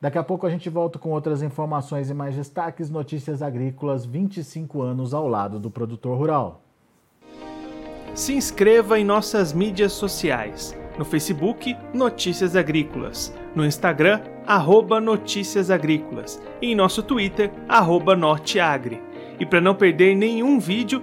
Daqui 0.00 0.18
a 0.18 0.24
pouco 0.24 0.46
a 0.46 0.50
gente 0.50 0.68
volta 0.68 0.98
com 0.98 1.10
outras 1.10 1.42
informações 1.42 2.10
e 2.10 2.14
mais 2.14 2.34
destaques, 2.34 2.90
notícias 2.90 3.40
agrícolas 3.42 4.04
25 4.04 4.82
anos 4.82 5.14
ao 5.14 5.28
lado 5.28 5.58
do 5.58 5.70
produtor 5.70 6.18
rural. 6.18 6.62
Se 8.14 8.34
inscreva 8.34 8.98
em 8.98 9.04
nossas 9.04 9.52
mídias 9.52 9.92
sociais 9.92 10.76
no 10.98 11.04
Facebook 11.04 11.76
Notícias 11.92 12.56
Agrícolas, 12.56 13.34
no 13.54 13.64
Instagram 13.64 14.20
arroba 14.46 15.00
Notícias 15.00 15.70
Agrícolas 15.70 16.40
e 16.62 16.72
em 16.72 16.74
nosso 16.74 17.02
Twitter 17.02 17.52
arroba 17.68 18.16
Norteagri. 18.16 19.02
E 19.38 19.44
para 19.44 19.60
não 19.60 19.74
perder 19.74 20.14
nenhum 20.14 20.58
vídeo, 20.58 21.02